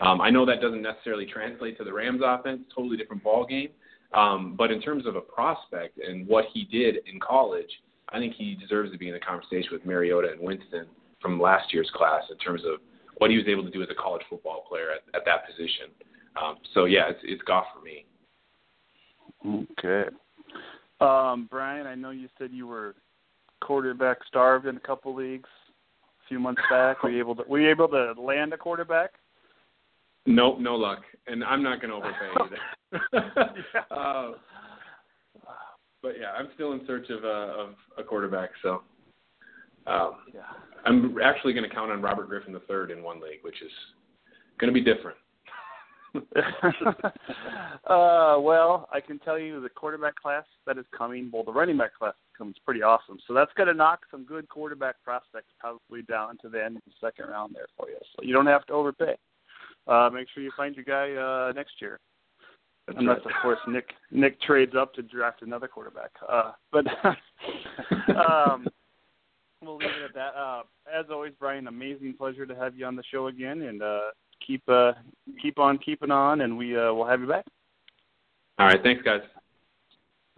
[0.00, 3.68] Um, I know that doesn't necessarily translate to the Rams offense, totally different ball game.
[4.12, 7.70] Um, but in terms of a prospect and what he did in college,
[8.10, 10.86] I think he deserves to be in the conversation with Mariota and Winston
[11.20, 12.80] from last year's class in terms of
[13.18, 15.90] what he was able to do as a college football player at, at that position.
[16.40, 18.04] Um, so yeah, it's, it's Goff for me.
[19.72, 20.10] Okay.
[21.00, 22.94] Um, Brian, I know you said you were
[23.60, 25.48] quarterback starved in a couple leagues
[26.02, 27.02] a few months back.
[27.02, 29.12] Were you able to were you able to land a quarterback?
[30.26, 32.56] Nope, no luck, and I'm not going to overpay either.
[33.90, 34.32] uh,
[36.02, 38.50] but yeah, I'm still in search of a of a quarterback.
[38.62, 38.82] So
[39.86, 40.40] um, yeah.
[40.86, 43.72] I'm actually going to count on Robert Griffin III in one league, which is
[44.58, 45.18] going to be different.
[46.16, 46.20] uh,
[48.38, 51.92] well, I can tell you the quarterback class that is coming, well, the running back
[51.98, 53.18] class comes pretty awesome.
[53.26, 56.82] So that's going to knock some good quarterback prospects probably down to the end of
[56.86, 57.96] the second round there for you.
[58.14, 59.16] So you don't have to overpay
[59.86, 62.00] uh, make sure you find your guy uh, next year.
[62.86, 63.34] That's Unless, right.
[63.34, 66.10] of course, Nick Nick trades up to draft another quarterback.
[66.28, 66.84] Uh, but
[68.14, 68.66] um,
[69.62, 70.38] we'll leave it at that.
[70.38, 74.10] Uh, as always, Brian, amazing pleasure to have you on the show again, and uh,
[74.46, 74.92] keep uh,
[75.40, 77.46] keep on keeping on, and we uh, will have you back.
[78.58, 79.22] All right, thanks, guys.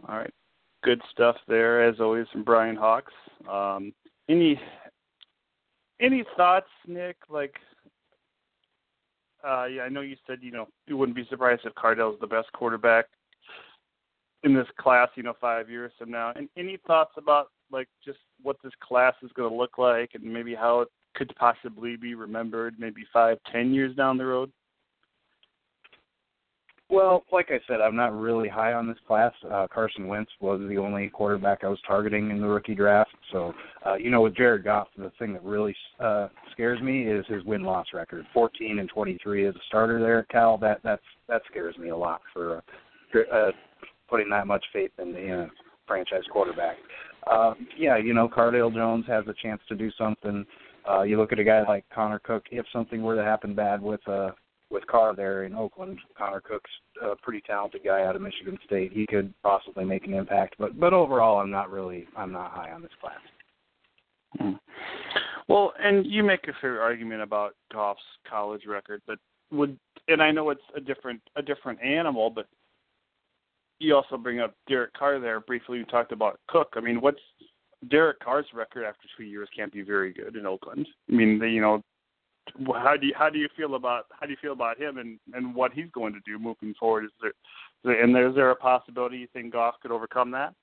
[0.09, 0.33] All right,
[0.85, 3.13] good stuff there, as always, from Brian Hawks.
[3.51, 3.93] Um,
[4.29, 4.61] any
[6.01, 7.17] any thoughts, Nick?
[7.29, 7.55] Like
[9.47, 12.27] uh, yeah, I know you said you know you wouldn't be surprised if Cardale's the
[12.27, 13.07] best quarterback
[14.43, 15.09] in this class.
[15.15, 16.33] You know, five years from now.
[16.35, 20.25] And any thoughts about like just what this class is going to look like, and
[20.25, 24.51] maybe how it could possibly be remembered, maybe five, ten years down the road?
[26.89, 29.33] Well, like I said, I'm not really high on this class.
[29.51, 33.11] Uh, Carson Wentz was the only quarterback I was targeting in the rookie draft.
[33.33, 33.53] So,
[33.85, 37.43] uh, you know, with Jared Goff, the thing that really uh, scares me is his
[37.45, 38.25] win loss record.
[38.33, 40.59] 14 and 23 as a starter there at Cal.
[40.59, 42.63] That that's that scares me a lot for
[43.15, 43.51] uh, uh,
[44.09, 45.47] putting that much faith in the uh,
[45.89, 46.77] franchise quarterback.
[47.27, 50.47] Uh, yeah, you know, Cardale Jones has a chance to do something.
[50.89, 52.45] Uh, you look at a guy like Connor Cook.
[52.53, 54.31] If something were to happen bad with uh,
[54.71, 55.99] with Carr there in Oakland.
[56.17, 56.71] Connor Cook's
[57.03, 58.93] a pretty talented guy out of Michigan State.
[58.93, 62.73] He could possibly make an impact, but but overall, I'm not really I'm not high
[62.73, 63.21] on this class.
[64.39, 64.53] Hmm.
[65.49, 69.19] Well, and you make a fair argument about Goff's college record, but
[69.53, 72.47] would and I know it's a different a different animal, but
[73.79, 75.79] you also bring up Derek Carr there briefly.
[75.79, 76.73] You talked about Cook.
[76.75, 77.21] I mean, what's
[77.91, 80.89] Derek Carr's record after two years can't be very good in Oakland.
[81.11, 81.83] I mean, you know,
[82.75, 85.19] how do you how do you feel about how do you feel about him and
[85.35, 87.05] and what he's going to do moving forward?
[87.05, 90.55] Is there and is there a possibility you think Goff could overcome that?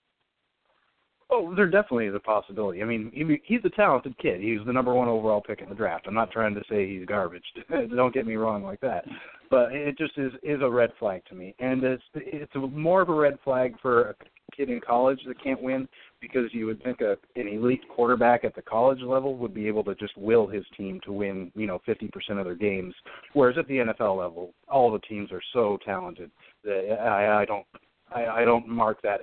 [1.30, 2.84] Oh, there definitely is a possibility.
[2.84, 4.42] I mean, he, he's a talented kid.
[4.42, 6.06] He's the number one overall pick in the draft.
[6.08, 7.46] I'm not trying to say he's garbage.
[7.70, 9.06] Don't get me wrong like that.
[9.50, 13.10] But it just is is a red flag to me, and it's it's more of
[13.10, 14.16] a red flag for a
[14.56, 15.88] kid in college that can't win
[16.24, 19.84] because you would think a, an elite quarterback at the college level would be able
[19.84, 22.10] to just will his team to win, you know, 50%
[22.40, 22.96] of their games.
[23.34, 26.32] Whereas at the NFL level, all the teams are so talented
[26.64, 27.66] that I, I don't
[28.16, 29.22] I, I don't mark that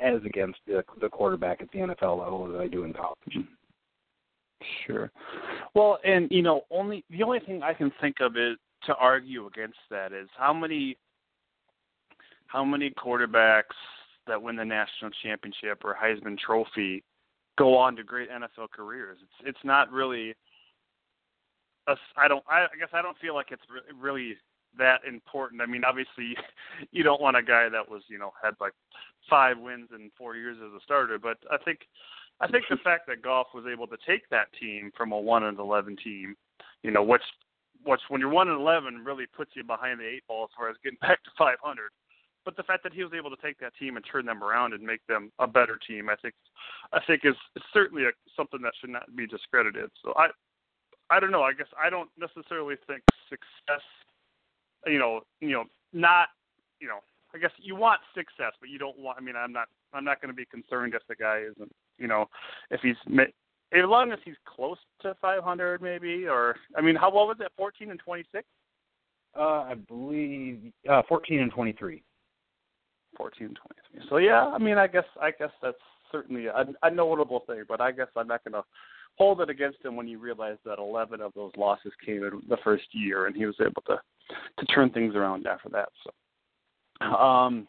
[0.00, 3.48] as against the, the quarterback at the NFL level as I do in college.
[4.86, 5.10] Sure.
[5.74, 9.46] Well, and you know, only the only thing I can think of is to argue
[9.48, 10.96] against that is how many
[12.46, 13.62] how many quarterbacks
[14.26, 17.04] that win the national championship or Heisman Trophy
[17.58, 19.18] go on to great NFL careers.
[19.22, 20.34] It's it's not really.
[21.88, 22.44] A, I don't.
[22.48, 24.36] I, I guess I don't feel like it's re- really
[24.78, 25.60] that important.
[25.60, 26.36] I mean, obviously,
[26.90, 28.72] you don't want a guy that was you know had like
[29.28, 31.80] five wins in four years as a starter, but I think
[32.40, 35.44] I think the fact that Goff was able to take that team from a one
[35.44, 36.36] and eleven team,
[36.82, 37.22] you know, which
[37.84, 40.70] which when you're one and eleven really puts you behind the eight ball as far
[40.70, 41.90] as getting back to five hundred.
[42.44, 44.72] But the fact that he was able to take that team and turn them around
[44.72, 46.34] and make them a better team, I think,
[46.92, 47.34] I think is,
[47.72, 49.90] certainly a, something that should not be discredited.
[50.02, 50.28] So I,
[51.10, 51.42] I don't know.
[51.42, 53.82] I guess I don't necessarily think success,
[54.86, 56.28] you know, you know, not,
[56.80, 57.00] you know,
[57.34, 59.18] I guess you want success, but you don't want.
[59.18, 59.68] I mean, I'm not.
[59.92, 61.72] I'm not going to be concerned if the guy isn't.
[61.98, 62.26] You know,
[62.70, 62.96] if he's
[63.72, 66.26] as long as he's close to 500, maybe.
[66.26, 67.52] Or I mean, how what was it?
[67.56, 68.44] 14 and 26.
[69.36, 72.02] Uh, I believe uh, 14 and 23.
[73.16, 73.58] 14 and
[73.92, 74.08] 23.
[74.08, 75.76] So yeah, I mean, I guess I guess that's
[76.12, 77.64] certainly a, a notable thing.
[77.68, 78.64] But I guess I'm not going to
[79.16, 82.56] hold it against him when you realize that 11 of those losses came in the
[82.64, 84.00] first year, and he was able to
[84.58, 85.88] to turn things around after that.
[86.04, 86.10] So.
[87.06, 87.66] Um,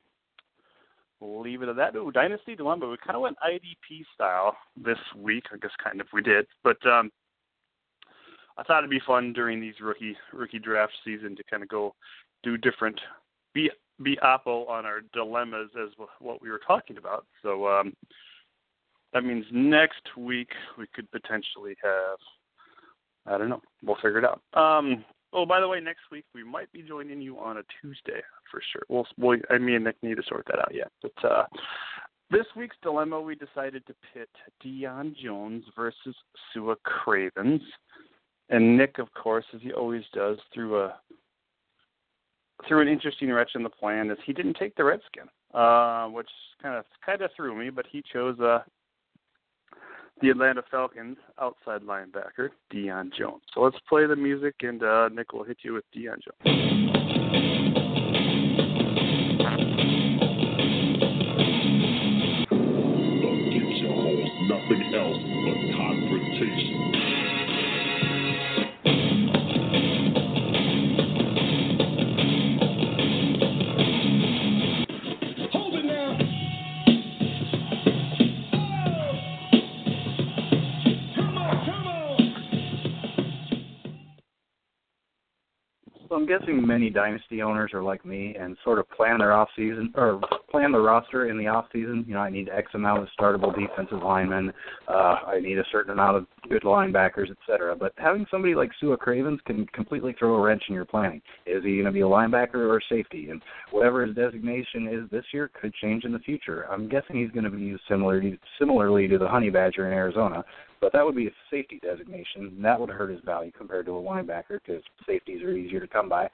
[1.22, 1.96] we'll leave it at that.
[1.96, 2.90] Ooh, Dynasty Dilemma.
[2.90, 5.46] We kind of went IDP style this week.
[5.54, 7.12] I guess kind of we did, but um,
[8.58, 11.96] I thought it'd be fun during these rookie rookie draft season to kind of go
[12.44, 13.00] do different,
[13.54, 13.70] be
[14.04, 17.26] be oppo on our dilemmas as what we were talking about.
[17.42, 17.94] So um,
[19.14, 22.18] that means next week we could potentially have.
[23.28, 23.62] I don't know.
[23.84, 24.42] We'll figure it out.
[24.60, 28.22] Um, Oh, by the way, next week we might be joining you on a Tuesday
[28.50, 28.84] for sure.
[28.90, 30.92] We'll, we'll I me and Nick need to sort that out yet.
[31.02, 31.44] But uh,
[32.30, 34.30] this week's dilemma, we decided to pit
[34.64, 36.16] Deion Jones versus
[36.54, 37.62] Sua Cravens,
[38.50, 41.00] and Nick, of course, as he always does, through a
[42.68, 46.30] through an interesting wretch in the plan, is he didn't take the Redskin, uh, which
[46.62, 48.60] kind of kind of threw me, but he chose uh,
[50.22, 53.42] the Atlanta Falcons outside linebacker, Deion Jones.
[53.54, 57.01] So let's play the music, and uh, Nick will hit you with Deion Jones.
[86.32, 90.22] Guessing many dynasty owners are like me and sort of plan their off season or
[90.50, 92.06] plan the roster in the off season.
[92.08, 94.54] You know, I need X amount of startable defensive linemen.
[94.88, 97.76] Uh, I need a certain amount of good linebackers, etc.
[97.76, 101.22] But having somebody like Sua Cravens can completely throw a wrench in your planning.
[101.46, 103.30] Is he going to be a linebacker or safety?
[103.30, 103.42] And
[103.72, 106.66] whatever his designation is this year could change in the future.
[106.72, 110.44] I'm guessing he's going to be used similarly similarly to the Honey Badger in Arizona,
[110.82, 112.48] but that would be a safety designation.
[112.48, 115.88] and That would hurt his value compared to a linebacker because safeties are easier to
[115.88, 116.30] come by.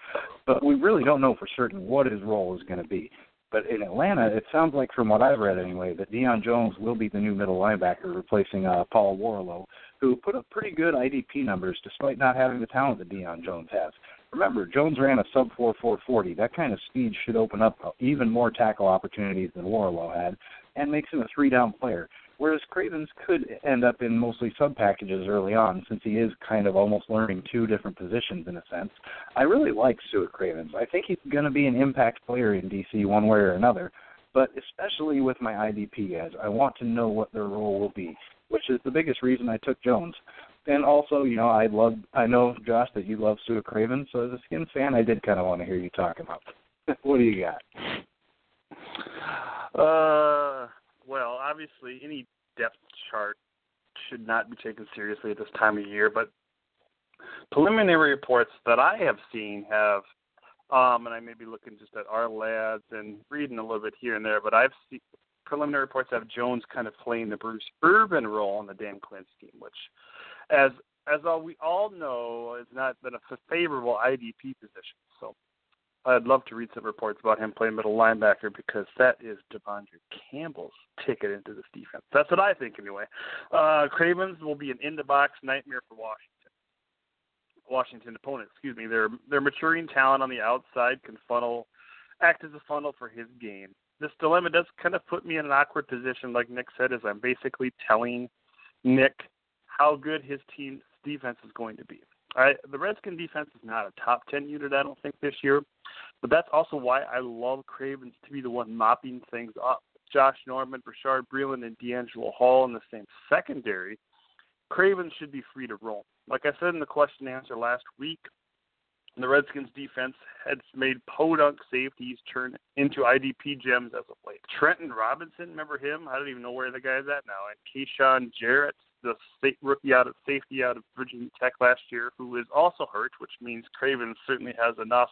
[0.46, 3.12] But we really don't know for certain what his role is going to be.
[3.52, 6.96] But in Atlanta, it sounds like, from what I've read anyway, that Deion Jones will
[6.96, 9.66] be the new middle linebacker, replacing uh, Paul Worrilow,
[10.02, 13.70] who put up pretty good IDP numbers despite not having the talent that Deion Jones
[13.72, 13.94] has.
[14.34, 16.34] Remember, Jones ran a sub 4 440.
[16.34, 20.36] That kind of speed should open up even more tackle opportunities than Worrilow had,
[20.76, 24.76] and makes him a three down player whereas Cravens could end up in mostly sub
[24.76, 28.64] packages early on since he is kind of almost learning two different positions in a
[28.70, 28.90] sense.
[29.36, 30.72] I really like Sua Cravens.
[30.76, 33.92] I think he's going to be an impact player in DC one way or another,
[34.34, 38.16] but especially with my IDP guys, I want to know what their role will be,
[38.50, 40.16] which is the biggest reason I took Jones.
[40.68, 44.26] And also, you know, I love, I know, Josh, that you love Sua Cravens, so
[44.26, 46.42] as a Skins fan, I did kind of want to hear you talk about
[47.04, 47.62] what do you got?
[49.74, 50.68] Uh,
[51.08, 52.26] well, obviously, any
[52.58, 52.78] depth
[53.10, 53.38] chart
[54.10, 56.30] should not be taken seriously at this time of year, but
[57.52, 60.02] preliminary reports that I have seen have,
[60.70, 64.16] um, and I may be looking just at Ourlads and reading a little bit here
[64.16, 65.00] and there, but I've seen
[65.46, 69.24] preliminary reports have Jones kind of playing the Bruce Irvin role in the Dan Quinn
[69.38, 69.74] scheme, which,
[70.52, 70.72] as
[71.12, 75.00] as all we all know, has not been a favorable IDP position.
[75.22, 75.36] So
[76.08, 80.00] I'd love to read some reports about him playing middle linebacker because that is De'Vondre
[80.32, 80.72] Campbell's
[81.06, 82.04] ticket into this defense.
[82.14, 83.04] That's what I think anyway.
[83.52, 86.52] Uh, Cravens will be an in the box nightmare for Washington.
[87.70, 88.88] Washington opponent, excuse me.
[88.88, 91.68] Their their maturing talent on the outside can funnel
[92.22, 93.76] act as a funnel for his game.
[94.00, 97.02] This dilemma does kind of put me in an awkward position, like Nick said, as
[97.04, 98.30] I'm basically telling
[98.86, 99.14] Nick
[99.66, 102.00] how good his team's defense is going to be.
[102.36, 105.62] I, the Redskin defense is not a top 10 unit, I don't think, this year.
[106.22, 109.84] But that's also why I love Cravens to be the one mopping things up.
[110.12, 114.00] Josh Norman, Bashaud Breeland, and DeAngelo Hall in the same secondary,
[114.70, 116.04] Cravens should be free to roam.
[116.30, 118.20] Like I said in the question and answer last week,
[119.20, 120.14] the Redskins defense
[120.46, 124.42] has made podunk safeties turn into IDP gems as of late.
[124.60, 126.08] Trenton Robinson, remember him?
[126.08, 127.48] I don't even know where the guy's at now.
[127.50, 128.76] And Kyshoen Jarrett,
[129.42, 133.12] the rookie out of safety out of Virginia Tech last year, who is also hurt,
[133.20, 135.10] which means Craven certainly has enough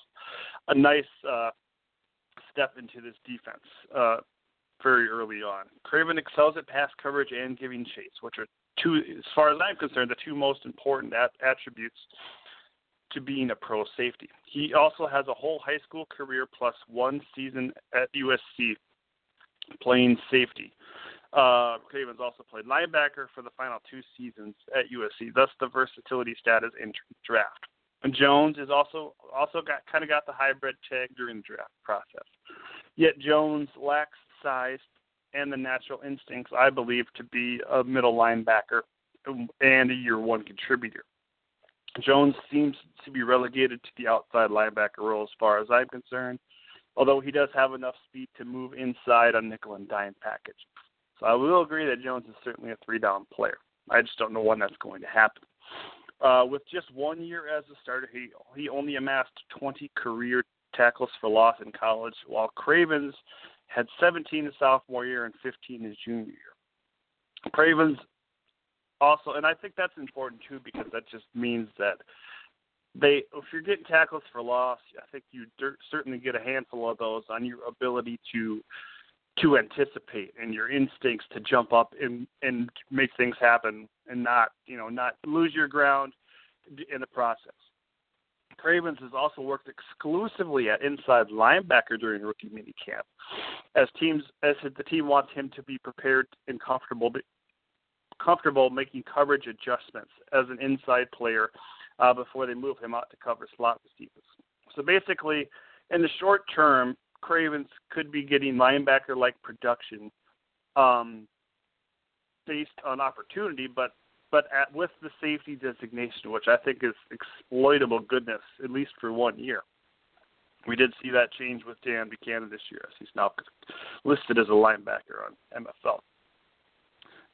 [0.68, 1.50] a nice uh,
[2.52, 3.64] step into this defense
[3.96, 4.18] uh,
[4.84, 5.66] very early on.
[5.84, 8.46] Craven excels at pass coverage and giving chase, which are
[8.82, 11.98] two, as far as I'm concerned, the two most important at- attributes
[13.12, 14.30] to being a pro safety.
[14.46, 18.76] He also has a whole high school career plus one season at USC
[19.82, 20.74] playing safety.
[21.34, 26.36] Uh, Cravens also played linebacker for the final two seasons at USC, thus the versatility
[26.40, 26.92] status in
[27.26, 27.66] draft.
[28.04, 31.72] And Jones is also also got kind of got the hybrid tag during the draft
[31.84, 32.28] process.
[32.96, 34.80] Yet Jones lacks size
[35.34, 38.82] and the natural instincts, I believe, to be a middle linebacker
[39.26, 41.04] and a year one contributor.
[42.02, 46.40] Jones seems to be relegated to the outside linebacker role as far as I'm concerned,
[46.96, 50.56] although he does have enough speed to move inside on nickel and dime package.
[51.20, 53.58] So I will agree that Jones is certainly a three down player.
[53.90, 55.44] I just don't know when that's going to happen.
[56.22, 60.44] Uh, with just one year as a starter, he he only amassed 20 career
[60.74, 63.14] tackles for loss in college, while Cravens
[63.68, 67.52] had 17 his sophomore year and 15 his junior year.
[67.52, 67.98] Cravens
[69.02, 71.98] also, and I think that's important too because that just means that
[73.00, 75.46] they, if you're getting tackles for loss, I think you
[75.92, 78.62] certainly get a handful of those on your ability to
[79.42, 84.50] to anticipate and your instincts to jump up and and make things happen and not
[84.66, 86.14] you know not lose your ground
[86.94, 87.54] in the process.
[88.58, 93.04] Cravens has also worked exclusively at inside linebacker during rookie minicamp,
[93.76, 97.12] as teams as the team wants him to be prepared and comfortable
[98.24, 101.50] comfortable making coverage adjustments as an inside player
[102.00, 104.24] uh, before they move him out to cover slot receivers.
[104.76, 105.50] So basically,
[105.92, 110.12] in the short term, Cravens could be getting linebacker like production
[110.76, 111.28] um,
[112.46, 113.94] based on opportunity, but
[114.32, 119.12] but at, with the safety designation, which I think is exploitable goodness, at least for
[119.12, 119.64] one year.
[120.68, 123.32] We did see that change with Deone Bucannon this year, as he's now
[124.04, 126.00] listed as a linebacker on MFL.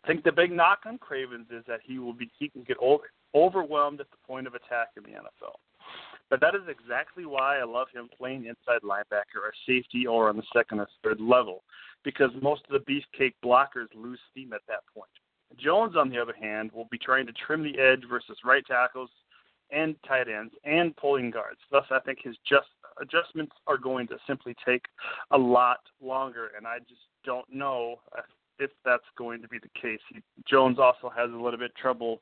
[0.04, 2.78] I think the big knock on Cravens is that he will be he can get
[2.80, 3.04] over,
[3.36, 5.56] overwhelmed at the point of attack in the NFL.
[6.32, 10.38] But that is exactly why I love him playing inside linebacker or safety or on
[10.38, 11.62] the second or third level,
[12.06, 15.12] because most of the beefcake blockers lose steam at that point.
[15.58, 19.10] Jones, on the other hand, will be trying to trim the edge versus right tackles
[19.72, 21.60] and tight ends and pulling guards.
[21.70, 22.68] Thus, I think his just
[23.02, 24.86] adjustments are going to simply take
[25.32, 28.00] a lot longer, and I just don't know
[28.58, 30.00] if that's going to be the case.
[30.14, 32.22] He, Jones also has a little bit trouble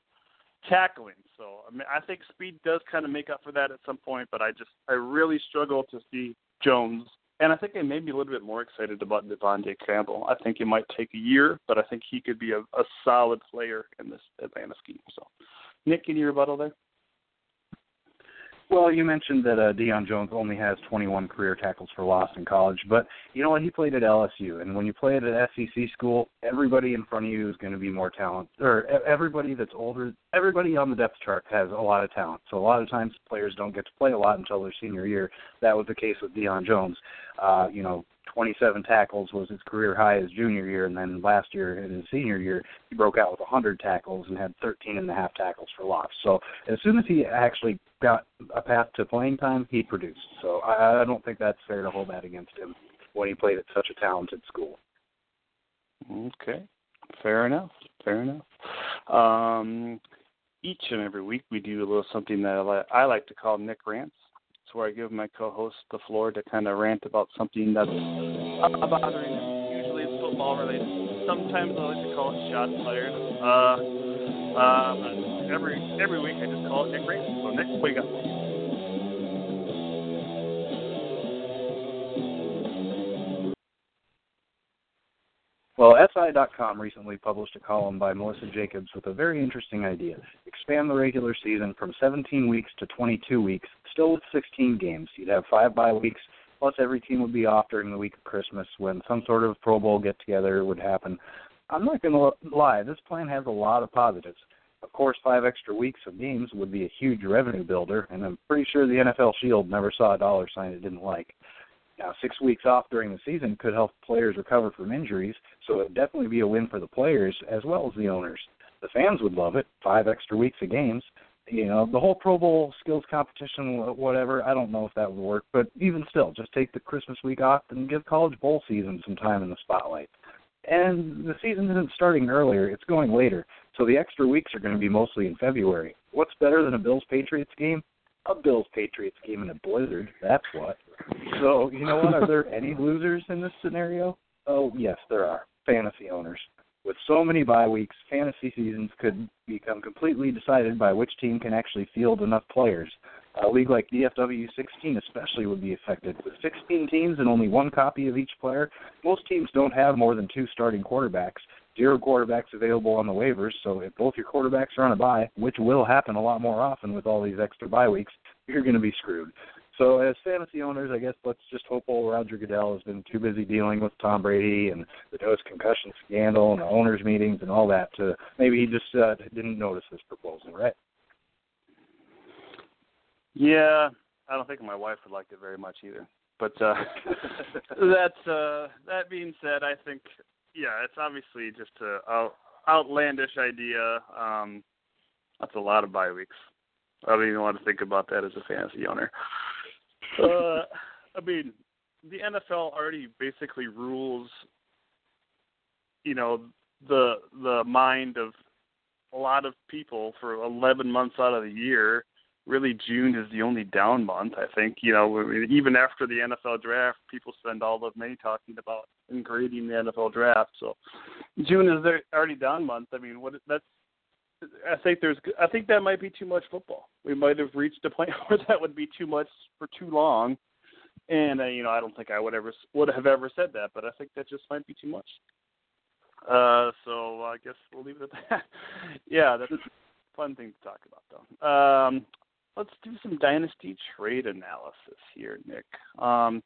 [0.68, 3.80] tackling, so I mean, I think speed does kind of make up for that at
[3.86, 4.28] some point.
[4.32, 7.06] But I just I really struggle to see Jones
[7.40, 10.26] and I think I may be a little bit more excited about De'Vondre Campbell.
[10.30, 12.84] I think it might take a year, but I think he could be a, a
[13.06, 15.00] solid player in this Atlanta scheme.
[15.16, 15.26] So,
[15.86, 16.74] Nick, any rebuttal there?
[18.72, 22.46] Well, you mentioned that uh, Deion Jones only has 21 career tackles for loss in
[22.46, 23.64] college, but you know what?
[23.64, 27.26] He played at LSU, and when you play at an SEC school, everybody in front
[27.26, 30.96] of you is going to be more talented, or everybody that's older, everybody on the
[30.96, 32.42] depth chart has a lot of talent.
[32.52, 35.08] So a lot of times players don't get to play a lot until their senior
[35.08, 35.32] year.
[35.64, 36.96] That was the case with Deion Jones.
[37.42, 38.06] Uh, you know,
[38.36, 42.06] 27 tackles was his career high his junior year, and then last year in his
[42.12, 45.70] senior year, he broke out with 100 tackles and had 13 and a half tackles
[45.76, 46.10] for loss.
[46.24, 46.40] So
[46.72, 48.26] as soon as he actually got
[48.56, 50.20] a path to playing time, he produced.
[50.42, 52.76] So I, I don't think that's fair to hold that against him
[53.14, 54.80] when he played at such a talented school.
[56.12, 56.64] Okay,
[57.22, 57.72] fair enough.
[58.04, 58.46] Fair enough.
[59.08, 60.00] Um,
[60.64, 63.80] each and every week we do a little something that I like to call Nick
[63.86, 64.16] Rants
[64.66, 67.88] It's where I give my co-host the floor to kind of rant about something that's
[67.88, 69.78] bothering him.
[69.78, 70.88] Usually it's football related.
[71.28, 73.14] Sometimes I like to call it shots fired.
[73.40, 73.76] Uh,
[74.60, 77.26] uh, every every week I just call it Nick Rant.
[77.44, 78.50] So Nick, what you got?
[85.80, 90.18] Well, SI.com recently published a column by Melissa Jacobs with a very interesting idea.
[90.46, 95.08] Expand the regular season from 17 weeks to 22 weeks, still with 16 games.
[95.16, 96.20] You'd have five bye weeks,
[96.60, 99.56] plus every team would be off during the week of Christmas when some sort of
[99.62, 101.18] Pro Bowl get together would happen.
[101.70, 104.38] I'm not going to lie, this plan has a lot of positives.
[104.82, 108.38] Of course, five extra weeks of games would be a huge revenue builder, and I'm
[108.48, 111.36] pretty sure the NFL Shield never saw a dollar sign it didn't like.
[111.98, 115.36] Now, six weeks off during the season could help players recover from injuries,
[115.68, 118.40] so it would definitely be a win for the players as well as the owners.
[118.82, 119.68] The fans would love it.
[119.84, 121.04] Five extra weeks of games.
[121.48, 124.44] You know, the whole Pro Bowl skills competition, whatever.
[124.44, 127.42] I don't know if that would work, but even still, just take the Christmas week
[127.42, 130.10] off and give college bowl season some time in the spotlight.
[130.68, 133.46] And the season isn't starting earlier; it's going later.
[133.78, 135.96] So the extra weeks are going to be mostly in February.
[136.12, 137.82] What's better than a Bills Patriots game?
[138.26, 140.10] A Bills Patriots game in a blizzard.
[140.22, 140.78] That's what.
[141.42, 142.14] So you know what?
[142.14, 144.18] Are there any losers in this scenario?
[144.48, 145.46] Oh yes, there are.
[145.66, 146.40] Fantasy owners.
[146.86, 151.54] With so many bye weeks, fantasy seasons could become completely decided by which team can
[151.54, 152.90] actually field enough players.
[153.44, 156.16] A league like DFW 16 especially would be affected.
[156.24, 158.70] With 16 teams and only one copy of each player,
[159.04, 161.42] most teams don't have more than two starting quarterbacks.
[161.78, 165.30] Zero quarterbacks available on the waivers, so if both your quarterbacks are on a bye,
[165.36, 168.12] which will happen a lot more often with all these extra bye weeks,
[168.48, 169.32] you're going to be screwed.
[169.80, 173.18] So as fantasy owners, I guess let's just hope old Roger Goodell has been too
[173.18, 177.50] busy dealing with Tom Brady and the nose concussion scandal and the owners meetings and
[177.50, 180.74] all that to maybe he just uh, didn't notice this proposal, right?
[183.34, 183.88] Yeah,
[184.28, 186.06] I don't think my wife would like it very much either.
[186.40, 186.76] But uh
[187.80, 190.02] that uh that being said, I think
[190.54, 192.36] yeah, it's obviously just a out,
[192.68, 194.00] outlandish idea.
[194.18, 194.62] Um
[195.40, 196.36] that's a lot of bye weeks.
[197.08, 199.10] I don't even want to think about that as a fantasy owner.
[200.18, 200.62] Uh,
[201.16, 201.54] I mean,
[202.10, 204.30] the NFL already basically rules,
[206.04, 206.42] you know,
[206.88, 208.34] the the mind of
[209.14, 212.06] a lot of people for 11 months out of the year.
[212.48, 214.34] Really, June is the only down month.
[214.38, 218.56] I think you know, even after the NFL draft, people spend all of May talking
[218.58, 220.52] about and grading the NFL draft.
[220.60, 220.76] So,
[221.44, 222.88] June is their already down month.
[222.94, 223.64] I mean, what that's
[224.70, 226.90] I think there's I think that might be too much football.
[227.04, 229.28] We might have reached a point where that would be too much
[229.58, 230.38] for too long.
[231.10, 233.72] And uh, you know, I don't think I would ever would have ever said that,
[233.74, 235.08] but I think that just might be too much.
[236.30, 238.44] Uh, so I guess we'll leave it at that.
[239.10, 239.58] yeah, that's a
[240.16, 241.48] fun thing to talk about, though.
[241.48, 242.06] Um,
[242.58, 245.66] let's do some dynasty trade analysis here, Nick.
[245.98, 246.44] Um,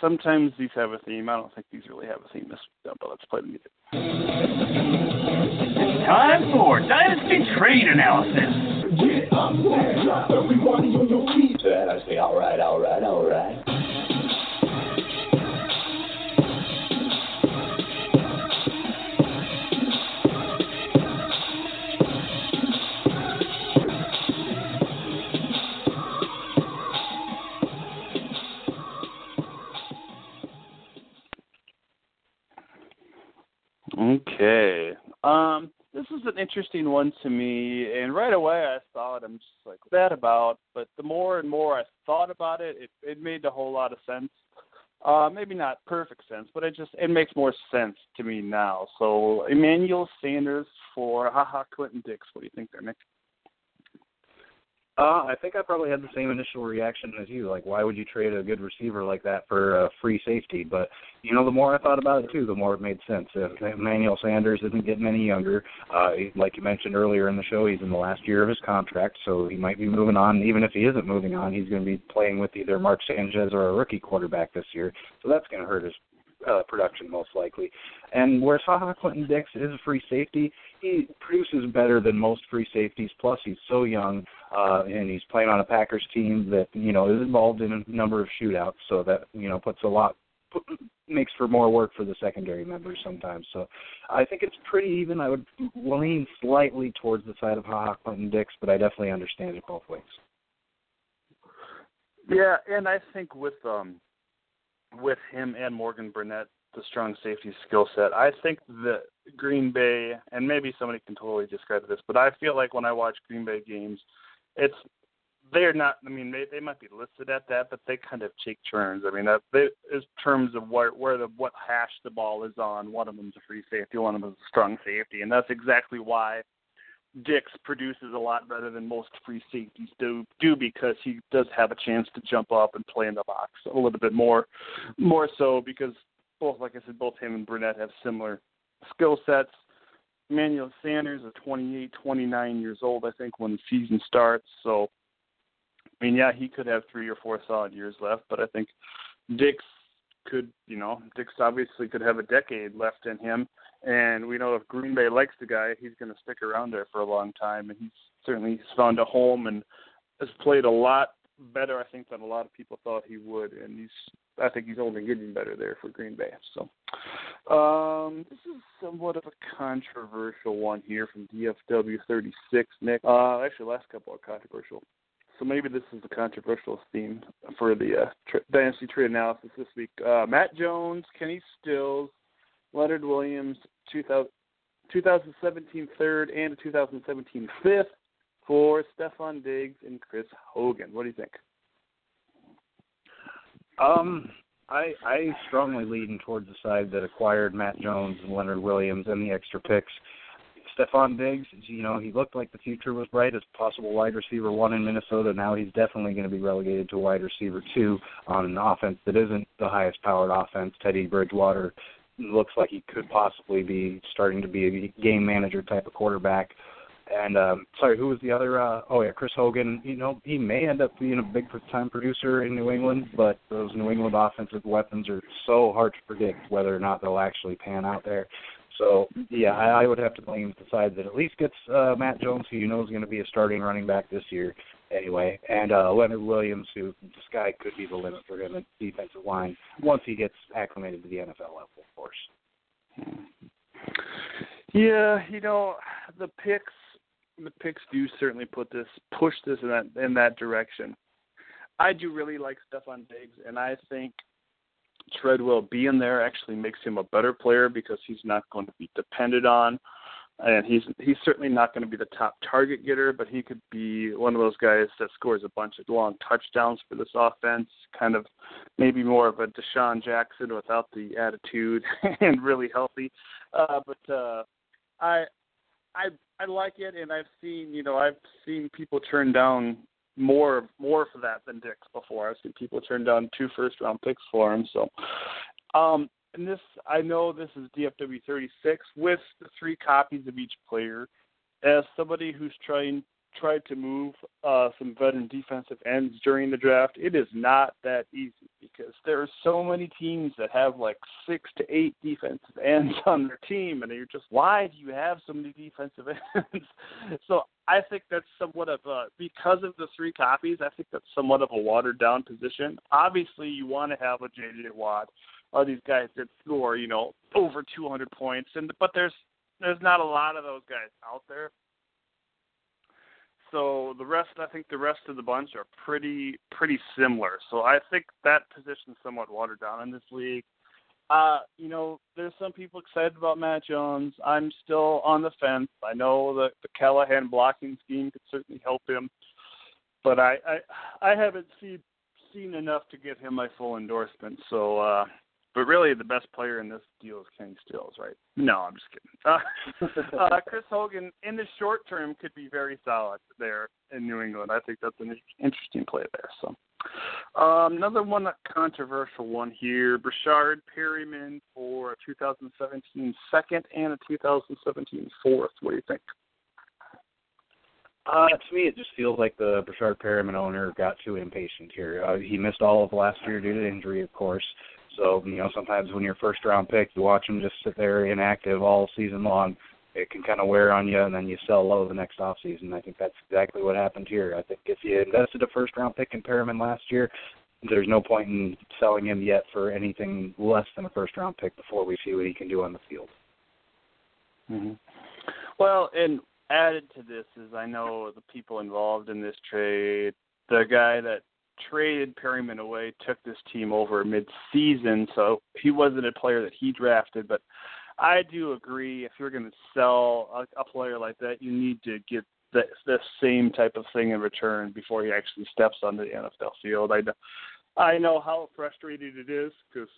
[0.00, 1.28] sometimes these have a theme.
[1.28, 3.72] I don't think these really have a theme this but let's play the music.
[6.06, 8.96] Time for Dynasty Trade Analysis.
[8.98, 11.62] Get up, drop everybody on your feet.
[11.64, 13.80] And I say, all right, all right, all right.
[33.98, 34.92] Okay.
[35.22, 39.22] Um, this is an interesting one to me, and right away I it.
[39.24, 42.90] I'm just like that about, but the more and more I thought about it, it
[43.02, 44.30] it made a whole lot of sense.
[45.04, 48.86] Uh, maybe not perfect sense, but it just it makes more sense to me now.
[48.98, 52.26] So Emmanuel Sanders for Ha Ha Clinton Dix.
[52.32, 52.96] What do you think there, Nick?
[55.00, 57.48] Uh, I think I probably had the same initial reaction as you.
[57.48, 60.62] Like, why would you trade a good receiver like that for a free safety?
[60.62, 60.90] But
[61.22, 63.26] you know, the more I thought about it too, the more it made sense.
[63.34, 67.66] If Emmanuel Sanders isn't getting any younger, uh, like you mentioned earlier in the show,
[67.66, 70.42] he's in the last year of his contract, so he might be moving on.
[70.42, 73.54] Even if he isn't moving on, he's going to be playing with either Mark Sanchez
[73.54, 74.92] or a rookie quarterback this year.
[75.22, 75.94] So that's going to hurt his
[76.48, 77.70] uh, production most likely.
[78.12, 82.42] And where Ha Ha Clinton Dix is a free safety, he produces better than most
[82.50, 83.10] free safeties.
[83.20, 84.24] Plus, he's so young,
[84.56, 87.90] uh, and he's playing on a Packers team that you know is involved in a
[87.90, 88.74] number of shootouts.
[88.88, 90.16] So that you know puts a lot
[90.50, 90.62] put,
[91.08, 93.46] makes for more work for the secondary members sometimes.
[93.52, 93.66] So
[94.08, 95.20] I think it's pretty even.
[95.20, 99.56] I would lean slightly towards the side of Ha Clinton Dix, but I definitely understand
[99.56, 100.02] it both ways.
[102.28, 103.96] Yeah, and I think with um
[105.00, 108.12] with him and Morgan Burnett, the strong safety skill set.
[108.12, 109.02] I think that
[109.36, 112.92] Green Bay, and maybe somebody can totally discredit this, but I feel like when I
[112.92, 114.00] watch Green Bay games,
[114.56, 114.74] it's
[115.52, 115.96] they're not.
[116.06, 119.04] I mean, they they might be listed at that, but they kind of take turns.
[119.06, 122.56] I mean, that they, in terms of where where the what hash the ball is
[122.58, 122.92] on.
[122.92, 125.98] One of them's a free safety, one of them's a strong safety, and that's exactly
[125.98, 126.42] why
[127.24, 131.72] Dix produces a lot better than most free safeties do do because he does have
[131.72, 134.46] a chance to jump up and play in the box a little bit more
[134.96, 135.92] more so because
[136.38, 138.40] both like I said both him and Burnett have similar
[138.94, 139.50] skill sets.
[140.28, 144.46] Manuel Sanders is 28, 29 years old I think when the season starts.
[144.62, 144.88] So
[146.00, 148.68] I mean yeah, he could have 3 or 4 solid years left, but I think
[149.34, 149.64] Dix
[150.26, 153.48] could, you know, Dix obviously could have a decade left in him
[153.82, 156.86] and we know if Green Bay likes the guy, he's going to stick around there
[156.92, 157.70] for a long time.
[157.70, 157.90] And he's
[158.26, 159.62] certainly found a home and
[160.20, 161.10] has played a lot
[161.54, 163.88] better, I think, than a lot of people thought he would, and he's
[164.42, 166.30] I think he's only getting better there for Green Bay.
[166.54, 173.00] So um, this is somewhat of a controversial one here from DFW 36, Nick.
[173.04, 174.82] Uh, actually, last couple are controversial.
[175.38, 177.22] So maybe this is the controversial theme
[177.58, 179.90] for the uh, tra- dynasty trade analysis this week.
[180.06, 182.10] Uh, Matt Jones, Kenny Stills,
[182.72, 183.56] Leonard Williams,
[183.92, 184.28] 2000,
[184.92, 187.86] 2017 third and 2017 fifth
[188.46, 190.90] for Stefon Diggs and Chris Hogan.
[190.92, 191.30] What do you think?
[193.78, 194.30] Um,
[194.68, 199.22] I I strongly lean towards the side that acquired Matt Jones and Leonard Williams and
[199.22, 199.92] the extra picks.
[200.78, 204.52] Stefon Diggs, you know, he looked like the future was bright as possible wide receiver
[204.52, 205.32] one in Minnesota.
[205.32, 209.16] Now he's definitely going to be relegated to wide receiver two on an offense that
[209.16, 210.74] isn't the highest powered offense.
[210.80, 211.74] Teddy Bridgewater
[212.20, 216.50] looks like he could possibly be starting to be a game manager type of quarterback.
[217.12, 220.38] And um sorry, who was the other uh oh yeah, Chris Hogan, you know, he
[220.38, 224.14] may end up being a big time producer in New England, but those New England
[224.16, 228.28] offensive weapons are so hard to predict whether or not they'll actually pan out there.
[228.78, 231.96] So yeah, I, I would have to lean the side that at least gets uh
[231.98, 234.54] Matt Jones, who you know is going to be a starting running back this year
[234.90, 238.64] anyway, and uh Leonard Williams, who this guy could be the limit for him at
[238.78, 242.16] defensive line once he gets acclimated to the NFL level, of course.
[244.72, 245.76] Yeah, you know,
[246.18, 246.72] the picks
[247.42, 248.86] the picks do certainly put this
[249.18, 250.94] push this in that in that direction.
[251.78, 254.12] I do really like Stefon Diggs, and I think
[255.20, 258.90] Treadwell being there actually makes him a better player because he's not going to be
[258.94, 259.78] depended on,
[260.42, 263.60] and he's he's certainly not going to be the top target getter, but he could
[263.70, 267.68] be one of those guys that scores a bunch of long touchdowns for this offense.
[267.98, 268.26] Kind of
[268.78, 271.82] maybe more of a DeSean Jackson without the attitude
[272.20, 273.10] and really healthy.
[273.52, 274.42] Uh, but uh,
[275.00, 275.24] I
[275.94, 278.16] I I like it, and I've seen you know I've
[278.46, 279.76] seen people turn down
[280.16, 282.30] more more for that than Dix before.
[282.30, 284.66] I've seen people turn down two first round picks for him.
[284.72, 284.88] So,
[285.78, 290.52] um, and this I know this is DFW 36 with the three copies of each
[290.68, 291.08] player.
[291.62, 293.02] As somebody who's trying
[293.38, 298.06] tried to move uh, some veteran defensive ends during the draft, it is not that
[298.12, 300.96] easy because there are so many teams that have like
[301.28, 305.18] six to eight defensive ends on their team, and you're just, why do you have
[305.26, 306.66] so many defensive ends?
[307.26, 311.04] so I think that's somewhat of a, because of the three copies, I think that's
[311.14, 312.78] somewhat of a watered down position.
[312.90, 314.70] Obviously, you want to have a J.J.
[314.74, 315.08] Watt
[315.52, 319.14] or these guys that score, you know, over 200 points, and but there's
[319.60, 321.50] there's not a lot of those guys out there
[323.50, 327.38] so the rest, I think the rest of the bunch are pretty pretty similar.
[327.50, 330.44] So I think that position's somewhat watered down in this league.
[331.08, 334.14] Uh, you know, there's some people excited about Matt Jones.
[334.24, 335.68] I'm still on the fence.
[335.84, 339.10] I know that the Callahan blocking scheme could certainly help him,
[340.04, 341.80] but I I, I haven't seen
[342.32, 344.38] seen enough to give him my full endorsement.
[344.50, 345.04] So uh,
[345.54, 348.14] but really, the best player in this deal is Kenny Stills, right?
[348.36, 350.00] No, I'm just kidding.
[350.12, 354.22] Uh, uh, Chris Hogan, in the short term, could be very solid there in New
[354.22, 354.52] England.
[354.52, 356.28] I think that's an interesting play there.
[356.40, 363.92] So, um, another one, a controversial one here: Breshad Perriman for a 2017 second and
[363.92, 365.50] a 2017 fourth.
[365.62, 366.00] What do you think?
[368.06, 372.04] Uh, to me, it just feels like the Breshad Perriman owner got too impatient here.
[372.04, 374.44] Uh, he missed all of last year due to injury, of course.
[374.96, 378.06] So, you know, sometimes when you're first round pick, you watch them just sit there
[378.06, 379.56] inactive all season long.
[379.94, 382.36] It can kind of wear on you, and then you sell low the next off
[382.42, 382.72] season.
[382.72, 384.36] I think that's exactly what happened here.
[384.38, 387.10] I think if you invested a first round pick in Perriman last year,
[387.68, 391.56] there's no point in selling him yet for anything less than a first round pick
[391.56, 393.08] before we see what he can do on the field.
[394.50, 394.72] Mm-hmm.
[395.58, 396.20] Well, and
[396.50, 400.14] added to this is I know the people involved in this trade,
[400.48, 401.20] the guy that
[401.68, 406.72] traded Perriman away, took this team over mid-season, so he wasn't a player that he
[406.72, 407.28] drafted.
[407.28, 407.42] But
[407.98, 411.82] I do agree, if you're going to sell a, a player like that, you need
[411.82, 416.04] to get the, the same type of thing in return before he actually steps onto
[416.04, 416.92] the NFL field.
[416.92, 419.88] I, I know how frustrated it is because,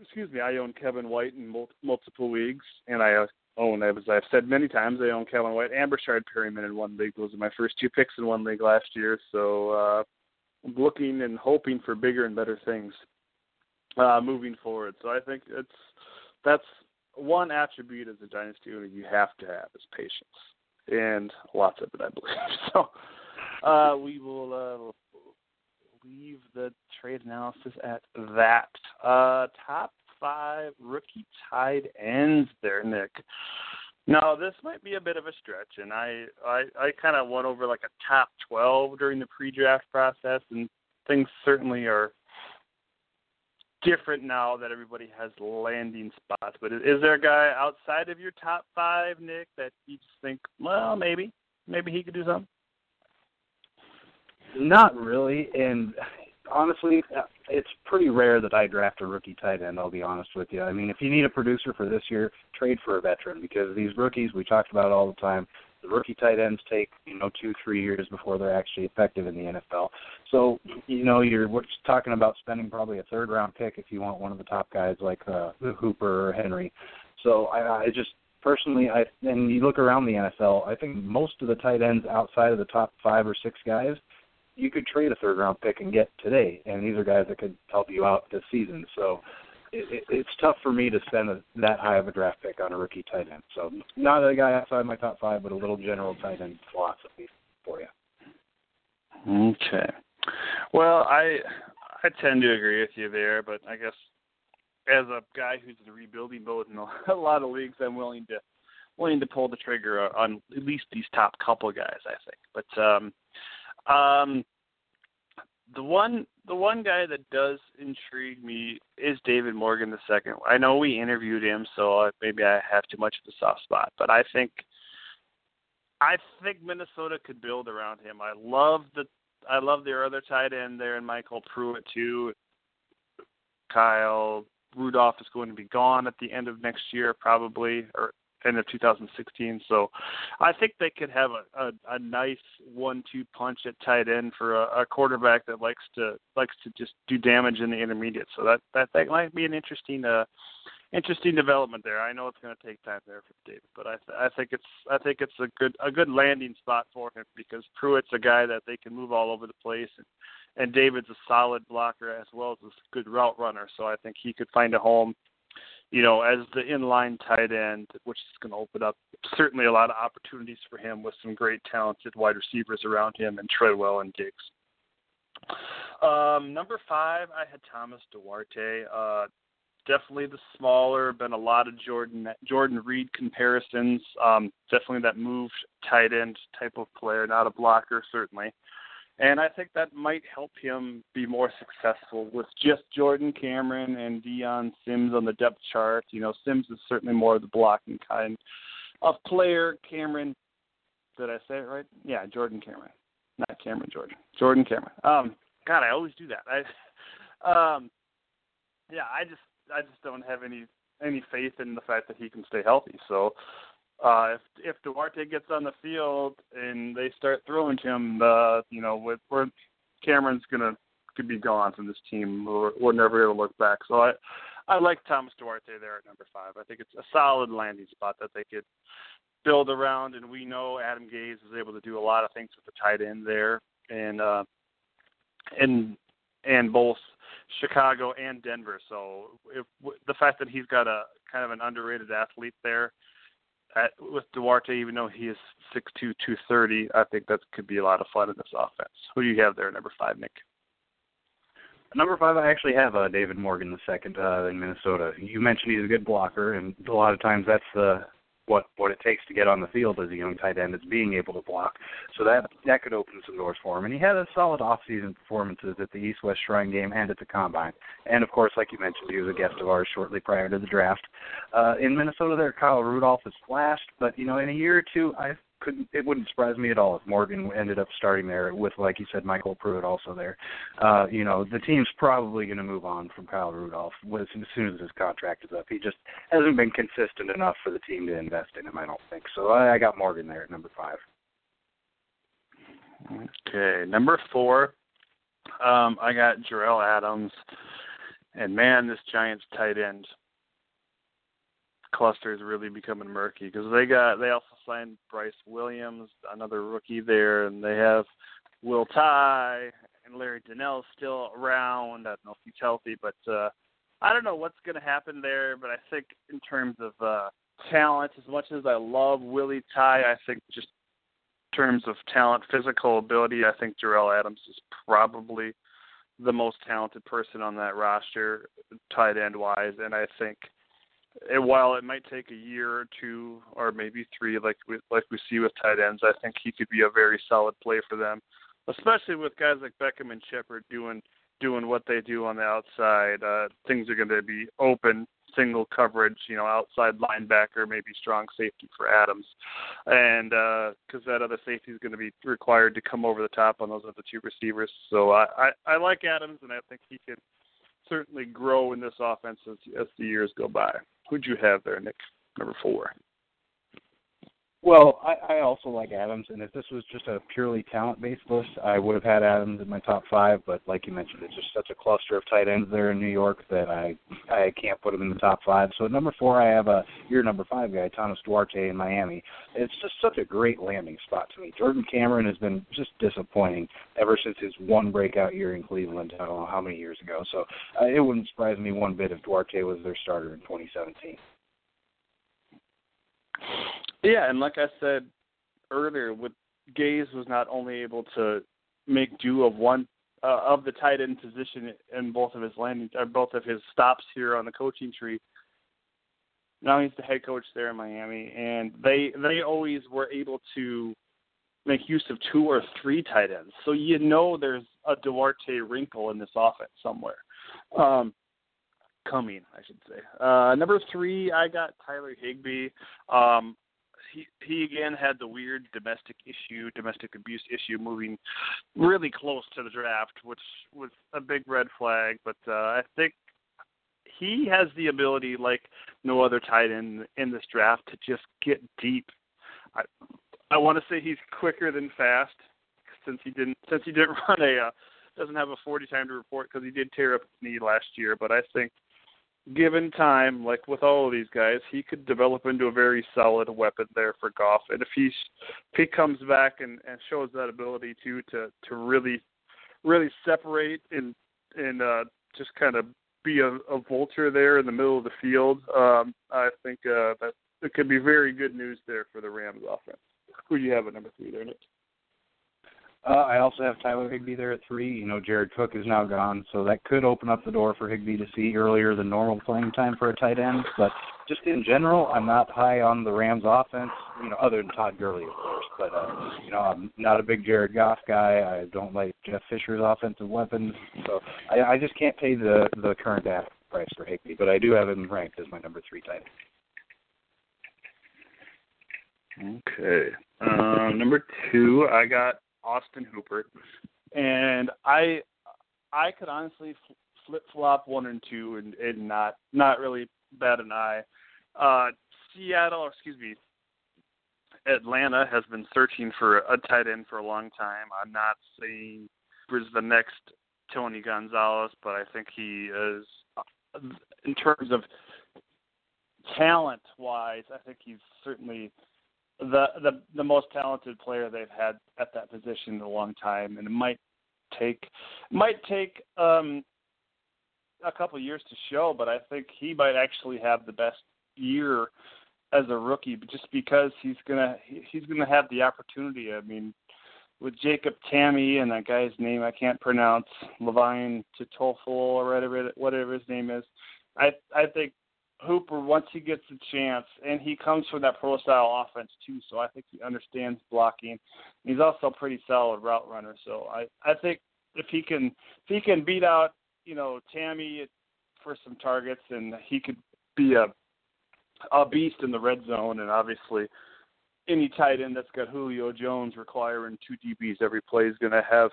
[0.00, 4.22] excuse me, I own Kevin White in mul- multiple leagues, and I own, as I've
[4.30, 7.14] said many times, I own Kevin White and Breshad Perriman in one league.
[7.16, 9.18] Those are my first two picks in one league last year.
[9.32, 10.02] So uh,
[10.76, 12.92] looking and hoping for bigger and better things
[13.96, 14.94] uh, moving forward.
[15.02, 15.68] So I think it's
[16.44, 16.64] that's
[17.14, 20.12] one attribute as a dynasty owner you have to have is patience,
[20.88, 22.36] and lots of it, I believe.
[22.72, 22.90] So
[23.66, 24.92] uh, we will uh,
[26.04, 28.02] leave the trade analysis at
[28.36, 28.68] that.
[29.02, 33.10] Uh, top five rookie tied ends there, Nick.
[34.08, 37.28] No, this might be a bit of a stretch, and I I, I kind of
[37.28, 40.66] went over like a top twelve during the pre-draft process, and
[41.06, 42.12] things certainly are
[43.82, 46.56] different now that everybody has landing spots.
[46.58, 50.40] But is, there a guy outside of your top five, Nick, that you just think,
[50.58, 51.30] well, maybe,
[51.66, 52.48] maybe he could do something?
[54.56, 55.92] Not really, and
[56.50, 59.78] honestly, uh, it's pretty rare that I draft a rookie tight end.
[59.78, 60.62] I'll be honest with you.
[60.62, 63.74] I mean, if you need a producer for this year, trade for a veteran because
[63.74, 65.46] these rookies we talked about all the time.
[65.82, 69.36] The rookie tight ends take you know two three years before they're actually effective in
[69.36, 69.88] the NFL.
[70.30, 71.48] So you know you're
[71.86, 74.68] talking about spending probably a third round pick if you want one of the top
[74.72, 76.72] guys like uh, Hooper or Henry.
[77.22, 78.10] So I, I just
[78.42, 82.04] personally, I and you look around the NFL, I think most of the tight ends
[82.10, 83.96] outside of the top five or six guys
[84.58, 87.38] you could trade a third round pick and get today, and these are guys that
[87.38, 88.84] could help you out this season.
[88.96, 89.20] So
[89.72, 92.60] it, it, it's tough for me to spend a, that high of a draft pick
[92.60, 93.42] on a rookie tight end.
[93.54, 97.28] So not a guy outside my top five, but a little general tight end philosophy
[97.64, 99.52] for you.
[99.52, 99.90] Okay.
[100.72, 101.38] Well, I
[102.02, 103.94] I tend to agree with you there, but I guess
[104.88, 106.78] as a guy who's in rebuilding mode in
[107.12, 108.38] a lot of leagues, I'm willing to
[108.96, 112.00] willing to pull the trigger on at least these top couple guys.
[112.06, 113.12] I think, but um,
[113.88, 114.44] um,
[115.74, 120.34] the one the one guy that does intrigue me is David Morgan the second.
[120.46, 123.92] I know we interviewed him, so maybe I have too much of a soft spot,
[123.98, 124.50] but I think
[126.00, 128.20] I think Minnesota could build around him.
[128.22, 129.04] I love the
[129.48, 132.32] I love their other tight end there, and MyCole Pruitt too.
[133.72, 134.44] Kyle
[134.76, 138.12] Rudolph is going to be gone at the end of next year, probably, or
[138.44, 139.60] end of 2016.
[139.68, 139.90] So
[140.40, 142.36] I think they could have a, a, a nice
[142.74, 146.92] one-two punch at tight end for a, a quarterback that likes to likes to just
[147.06, 148.28] do damage in the intermediate.
[148.36, 150.24] So that that that might be an interesting uh
[150.92, 152.00] interesting development there.
[152.00, 154.50] I know it's going to take time there for David, but I th- I think
[154.52, 158.18] it's I think it's a good a good landing spot for him because Pruitt's a
[158.18, 160.06] guy that they can move all over the place and
[160.56, 163.68] and David's a solid blocker as well as a good route runner.
[163.76, 165.14] So I think he could find a home
[165.90, 168.96] you know, as the inline tight end, which is going to open up
[169.36, 173.38] certainly a lot of opportunities for him with some great talented wide receivers around him
[173.38, 174.34] and Treadwell and Diggs.
[176.02, 178.84] Um, number five, I had Thomas Duarte.
[178.94, 179.26] Uh,
[179.86, 184.02] definitely the smaller, been a lot of Jordan Jordan Reed comparisons.
[184.22, 185.54] Um, definitely that moved
[185.88, 188.52] tight end type of player, not a blocker certainly.
[189.20, 194.22] And I think that might help him be more successful with just Jordan Cameron and
[194.22, 196.04] Dion Sims on the depth chart.
[196.10, 198.38] You know, Sims is certainly more of the blocking kind
[199.02, 199.76] of player.
[199.88, 200.36] Cameron,
[201.16, 201.86] did I say it right?
[202.04, 202.92] Yeah, Jordan Cameron,
[203.38, 204.16] not Cameron Jordan.
[204.38, 204.92] Jordan Cameron.
[205.02, 205.34] Um,
[205.66, 206.44] God, I always do that.
[206.46, 207.90] I, um,
[208.92, 209.40] yeah, I just
[209.74, 210.64] I just don't have any
[211.04, 212.98] any faith in the fact that he can stay healthy.
[213.08, 213.34] So
[214.04, 218.80] uh, if if Duarte gets on the field and they start throwing him, uh, you
[218.80, 219.50] know, with where
[220.04, 220.76] Cameron's gonna
[221.16, 222.44] could be gone from this team.
[222.44, 223.78] We're, we're never gonna look back.
[223.88, 224.12] So I
[224.68, 226.52] I like Thomas Duarte there at number five.
[226.58, 228.64] I think it's a solid landing spot that they could
[229.44, 230.14] build around.
[230.14, 232.72] And we know Adam Gase is able to do a lot of things with the
[232.80, 234.44] tight end there, and uh,
[235.60, 235.96] and
[236.44, 236.98] and both
[237.60, 238.78] Chicago and Denver.
[238.88, 239.66] So if
[240.06, 242.92] the fact that he's got a kind of an underrated athlete there
[243.84, 245.36] at, with Duarte, even though he is
[245.72, 248.52] six two, two thirty, I think that could be a lot of fun in this
[248.54, 248.94] offense.
[249.14, 250.32] Who do you have there, number five, Nick?
[251.94, 255.12] Number five, I actually have uh, David Morgan the second uh, in Minnesota.
[255.16, 258.04] You mentioned he's a good blocker, and a lot of times that's the
[258.48, 260.80] what what it takes to get on the field as a young tight end is
[260.88, 261.76] being able to block.
[262.16, 263.84] So that that could open some doors for him.
[263.84, 267.18] And he had a solid off-season performances at the East West Shrine game and at
[267.18, 267.72] the combine.
[268.06, 270.58] And of course, like you mentioned, he was a guest of ours shortly prior to
[270.58, 271.06] the draft.
[271.52, 274.84] Uh, in Minnesota, there, Kyle Rudolph has flashed, but you know, in a year or
[274.94, 278.54] two, I couldn't it wouldn't surprise me at all if Morgan ended up starting there
[278.54, 280.36] with like you said MyCole Pruitt also there.
[280.80, 284.74] Uh, you know, the team's probably going to move on from Kyle Rudolph as soon
[284.74, 285.66] as his contract is up.
[285.68, 285.96] He just
[286.30, 289.24] hasn't been consistent enough for the team to invest in him, I don't think.
[289.34, 290.96] So I, I got Morgan there at number 5.
[293.48, 294.74] Okay, number 4
[295.64, 297.32] um I got Jerell Adams
[298.34, 300.06] and man, this Giants tight end
[301.94, 307.00] cluster is really becoming murky because they got they also signed Bryce Williams, another rookie
[307.00, 308.04] there, and they have
[308.62, 309.70] Will Tye
[310.04, 312.06] and Larry Donnell still around.
[312.06, 313.50] I don't know if he's healthy, but uh,
[314.00, 315.56] I don't know what's going to happen there.
[315.56, 317.28] But I think in terms of uh,
[317.70, 320.68] talent, as much as I love Willie Tye, I think just
[321.52, 325.52] in terms of talent, physical ability, I think Jerell Adams is probably
[326.18, 328.48] the most talented person on that roster,
[328.94, 330.36] tight end wise, and I think
[331.30, 335.04] and while it might take a year or two or maybe three, like we like
[335.10, 337.96] we see with tight ends, I think he could be a very solid play for
[337.96, 338.20] them.
[338.68, 341.02] especially with guys like Beckham and Shepard doing
[341.40, 343.22] doing what they do on the outside.
[343.22, 345.06] Uh, things are going to be open,
[345.36, 349.26] single coverage, you know, outside linebacker, maybe strong safety for Adams,
[349.86, 353.28] and because uh, that other safety is going to be required to come over the
[353.28, 354.70] top on those other two receivers.
[354.90, 357.16] So I, I I like Adams, and I think he can
[357.88, 360.72] certainly grow in this offense as, as the years go by.
[361.08, 361.96] Who'd you have there, Nick?
[362.38, 362.92] Number four.
[364.60, 368.48] Well, I, I also like Adams, and if this was just a purely talent-based list,
[368.64, 370.42] I would have had Adams in my top five.
[370.46, 373.06] But like you mentioned, it's just such a cluster of tight ends there in New
[373.06, 373.96] York that I
[374.28, 375.70] I can't put him in the top five.
[375.78, 379.22] So at number four, I have a your number five guy, Thomas Duarte in Miami.
[379.54, 381.52] It's just such a great landing spot to me.
[381.56, 386.14] Jordan Cameron has been just disappointing ever since his one breakout year in Cleveland.
[386.16, 387.22] I don't know how many years ago.
[387.30, 387.44] So
[387.80, 391.16] uh, it wouldn't surprise me one bit if Duarte was their starter in 2017.
[394.02, 395.06] Yeah, and like I said
[395.70, 396.32] earlier, with
[396.76, 398.42] Gase was not only able to
[398.86, 399.86] make do of one
[400.22, 403.60] uh, of the tight end position in both of his landing or both of his
[403.72, 405.18] stops here on the coaching tree.
[406.60, 410.94] Now he's the head coach there in Miami, and they they always were able to
[411.66, 413.52] make use of two or three tight ends.
[413.64, 417.16] So you know there's a Duarte wrinkle in this offense somewhere.
[417.76, 418.12] Um,
[419.08, 420.00] coming, I should say.
[420.20, 422.68] Uh, number three, I got Tyler Higbee.
[423.08, 423.56] Um,
[424.44, 428.18] he again had the weird domestic issue, domestic abuse issue, moving
[428.76, 430.40] really close to the draft, which
[430.74, 432.18] was a big red flag.
[432.24, 433.14] But uh, I think
[434.18, 435.62] he has the ability, like
[436.04, 439.06] no other tight end in this draft, to just get deep.
[439.74, 439.82] I
[440.50, 442.34] I want to say he's quicker than fast,
[443.04, 444.70] since he didn't since he didn't run a uh,
[445.16, 447.86] doesn't have a 40 time to report because he did tear up his knee last
[447.96, 448.16] year.
[448.16, 448.72] But I think
[449.54, 453.48] given time, like with all of these guys, he could develop into a very solid
[453.48, 454.62] weapon there for Goff.
[454.70, 455.12] And if he's
[455.72, 459.20] if he comes back and, and shows that ability too to to really
[459.84, 461.14] really separate and
[461.56, 462.04] and uh,
[462.36, 462.86] just kind of
[463.24, 467.14] be a, a vulture there in the middle of the field, um, I think uh,
[467.20, 467.32] that
[467.62, 469.98] it could be very good news there for the Rams offense.
[470.48, 471.56] Who do you have at number three there, Nick?
[473.06, 474.92] Uh, I also have Tyler Higbee there at three.
[474.92, 477.88] You know, Jared Cook is now gone, so that could open up the door for
[477.88, 480.64] Higbee to see earlier than normal playing time for a tight end.
[480.76, 480.90] But
[481.28, 483.90] just in general, I'm not high on the Rams offense.
[484.22, 485.64] You know, other than Todd Gurley, of course.
[485.78, 488.60] But uh, you know, I'm not a big Jared Goff guy.
[488.60, 490.74] I don't like Jeff Fisher's offensive weapons,
[491.06, 491.20] so
[491.50, 494.34] I, I just can't pay the the current ask price for Higbee.
[494.36, 496.22] But I do have him ranked as my number three tight
[499.40, 499.62] end.
[499.68, 500.08] Okay.
[500.40, 502.34] Um, number two, I got
[502.68, 503.46] Austin Hooper,
[504.14, 505.22] and I
[505.92, 506.74] I could honestly
[507.26, 510.08] flip flop one and two and, and not not really
[510.38, 511.00] bat an eye.
[511.58, 511.88] Uh,
[512.34, 513.34] Seattle, or excuse me,
[514.66, 517.86] Atlanta has been searching for a tight end for a long time.
[518.02, 519.08] I'm not saying
[519.48, 520.20] Hooper's the next
[520.72, 523.04] Tony Gonzalez, but I think he is,
[524.24, 524.82] in terms of
[526.36, 528.70] talent wise, I think he's certainly
[529.38, 533.58] the the the most talented player they've had at that position in a long time,
[533.58, 533.98] and it might
[534.58, 534.88] take
[535.30, 536.64] might take um,
[537.84, 540.98] a couple years to show, but I think he might actually have the best
[541.36, 541.88] year
[542.52, 544.56] as a rookie, just because he's gonna
[544.90, 546.32] he's gonna have the opportunity.
[546.32, 546.74] I mean,
[547.40, 550.26] with Jacob Tamme and that guy's name I can't pronounce,
[550.60, 551.24] Levine
[551.58, 553.64] Toffol or whatever whatever his name is.
[554.16, 554.92] I I think
[555.40, 559.38] Hooper once he gets a chance, and he comes from that pro style offense too,
[559.48, 561.18] so I think he understands blocking.
[561.64, 564.40] He's also a pretty solid route runner, so I I think
[564.74, 567.86] if he can if he can beat out you know Tamme
[568.42, 569.96] for some targets, and he could
[570.36, 570.66] be a
[571.72, 573.66] a beast in the red zone, and obviously
[574.48, 578.44] any tight end that's got Julio Jones requiring two DBs every play is going to
[578.48, 578.70] have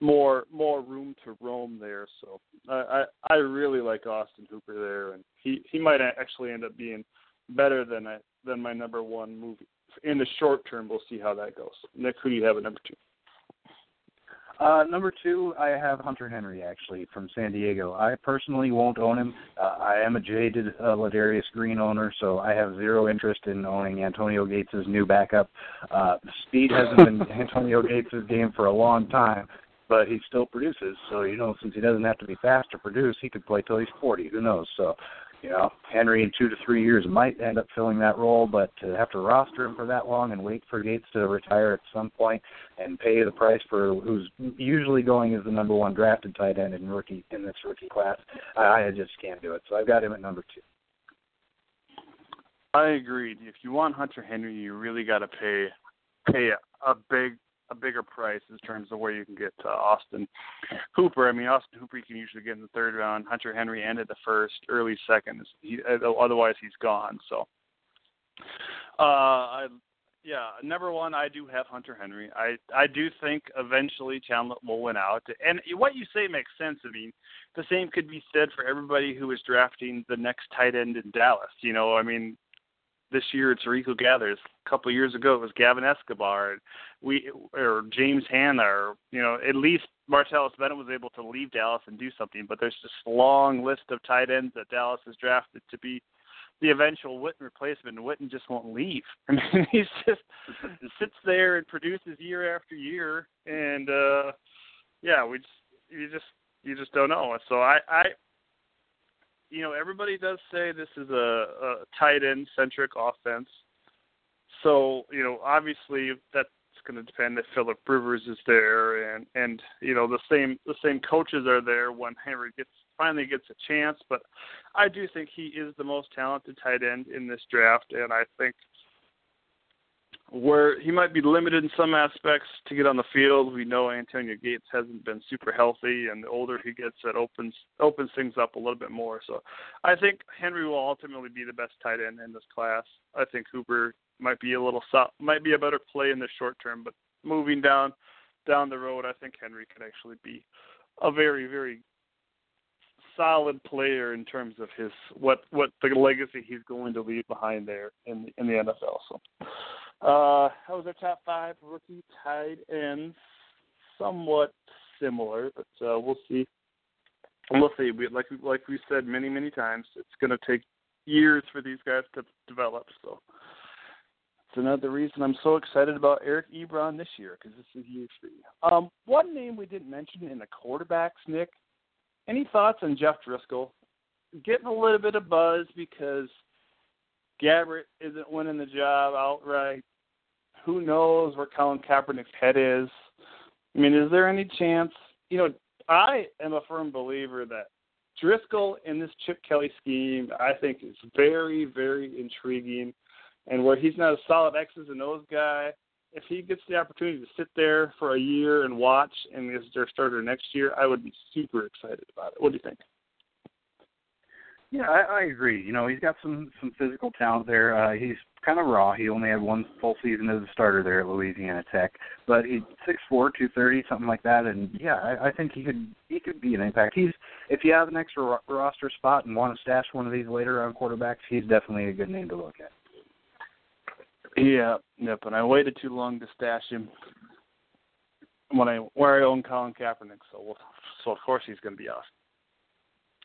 [0.00, 2.06] more more room to roam there.
[2.20, 6.64] So I, I I really like Austin Hooper there, and he he might actually end
[6.64, 7.04] up being
[7.50, 9.68] better than I, than my number one movie
[10.04, 10.88] in the short term.
[10.88, 11.70] We'll see how that goes.
[11.96, 12.94] Nick, who do you have at number two?
[14.58, 17.92] Uh, number two, I have Hunter Henry actually from San Diego.
[17.92, 19.34] I personally won't own him.
[19.60, 23.66] Uh, I am a jaded uh, Ladarius Green owner, so I have zero interest in
[23.66, 25.50] owning Antonio Gates' new backup.
[25.90, 26.16] Uh,
[26.46, 29.46] speed hasn't been Antonio Gates' game for a long time,
[29.88, 30.96] but he still produces.
[31.10, 33.62] So you know, since he doesn't have to be fast to produce, he could play
[33.62, 34.28] till he's 40.
[34.28, 34.66] Who knows?
[34.76, 34.96] So,
[35.42, 38.70] you know, Henry in two to three years might end up filling that role, but
[38.80, 41.80] to have to roster him for that long and wait for Gates to retire at
[41.94, 42.42] some point
[42.78, 46.74] and pay the price for who's usually going as the number one drafted tight end
[46.74, 48.16] in rookie in this rookie class,
[48.56, 49.62] I, I just can't do it.
[49.68, 50.62] So I've got him at number two.
[52.74, 53.38] I agreed.
[53.40, 55.68] If you want Hunter Henry, you really got to pay
[56.30, 57.38] pay a, a big
[57.70, 60.28] a bigger price in terms of where you can get uh, Austin
[60.94, 61.28] Hooper.
[61.28, 63.26] I mean, Austin Hooper you can usually get in the third round.
[63.28, 65.46] Hunter Henry ended the first, early second.
[65.60, 67.18] He, otherwise, he's gone.
[67.28, 67.46] So,
[68.98, 69.66] uh, I,
[70.26, 72.30] yeah, number one, I do have Hunter Henry.
[72.34, 75.22] I I do think eventually Chandler will win out.
[75.46, 76.80] And what you say makes sense.
[76.84, 77.12] I mean,
[77.54, 81.10] the same could be said for everybody who is drafting the next tight end in
[81.12, 81.50] Dallas.
[81.60, 82.36] You know, I mean,
[83.12, 84.38] this year it's Rico Gathers.
[84.66, 86.56] A couple of years ago it was Gavin Escobar.
[87.02, 91.50] We or James Hanna or you know at least Martellus Bennett was able to leave
[91.50, 92.46] Dallas and do something.
[92.48, 96.02] But there's this long list of tight ends that Dallas has drafted to be
[96.62, 99.02] the eventual Witten replacement, and Witten just won't leave.
[99.28, 100.22] I mean, he's just
[100.98, 104.32] sits there and produces year after year, and uh
[105.02, 105.48] yeah, we just
[105.88, 106.24] you just
[106.64, 107.36] you just don't know.
[107.48, 108.04] So I I
[109.50, 111.14] you know, everybody does say this is a,
[111.62, 113.48] a tight end centric offense.
[114.62, 116.48] So, you know, obviously that's
[116.86, 120.74] going to depend if Philip Rivers is there, and and you know the same the
[120.84, 123.98] same coaches are there when Henry gets finally gets a chance.
[124.08, 124.22] But
[124.74, 128.22] I do think he is the most talented tight end in this draft, and I
[128.38, 128.54] think
[130.30, 133.54] where he might be limited in some aspects to get on the field.
[133.54, 137.54] We know Antonio Gates hasn't been super healthy, and the older he gets, that opens
[137.78, 139.20] opens things up a little bit more.
[139.26, 139.42] So,
[139.84, 142.82] I think Henry will ultimately be the best tight end in this class.
[143.14, 144.82] I think Hooper might be a little
[145.20, 147.92] might be a better play in the short term, but moving down
[148.46, 150.44] down the road, I think Henry could actually be
[151.02, 151.82] a very very
[153.16, 157.68] solid player in terms of his what what the legacy he's going to leave behind
[157.68, 158.98] there in in the NFL.
[159.08, 159.20] So.
[160.02, 163.14] Uh, that was our top five rookie tight ends.
[163.98, 164.52] Somewhat
[165.00, 166.46] similar, but uh, we'll see.
[167.50, 167.90] We'll see.
[167.92, 170.62] We, like we like we said many many times, it's going to take
[171.06, 172.86] years for these guys to develop.
[173.02, 173.20] So
[174.48, 178.06] it's another reason I'm so excited about Eric Ebron this year because this is year
[178.20, 178.42] three.
[178.62, 181.50] Um, one name we didn't mention in the quarterbacks, Nick.
[182.28, 183.70] Any thoughts on Jeff Driskel?
[184.44, 186.28] Getting a little bit of buzz because
[187.42, 189.82] Gabbert isn't winning the job outright.
[190.64, 192.88] Who knows where Colin Kaepernick's head is?
[193.76, 194.92] I mean, is there any chance?
[195.30, 195.48] You know,
[195.88, 197.66] I am a firm believer that
[198.22, 202.94] Driskel in this Chip Kelly scheme, I think, is very, very intriguing.
[203.48, 205.70] And where he's not a solid X's and O's guy,
[206.12, 209.62] if he gets the opportunity to sit there for a year and watch and is
[209.74, 212.40] their starter next year, I would be super excited about it.
[212.40, 212.78] What do you think?
[214.72, 215.62] Yeah, I, I agree.
[215.64, 217.76] You know, he's got some some physical talent there.
[217.76, 218.94] Uh, he's kind of raw.
[218.94, 221.92] He only had one full season as a starter there at Louisiana Tech,
[222.26, 224.44] but he's six four, two thirty, something like that.
[224.44, 226.94] And yeah, I, I think he could he could be an impact.
[226.96, 227.12] He's
[227.48, 230.26] if you have an extra ro- roster spot and want to stash one of these
[230.26, 232.72] later round quarterbacks, he's definitely a good name to look at.
[234.36, 235.20] Yeah, yep.
[235.26, 236.88] And I waited too long to stash him
[238.50, 240.56] when I where I own Colin Kaepernick, so we'll,
[241.04, 242.02] so of course he's going to be awesome.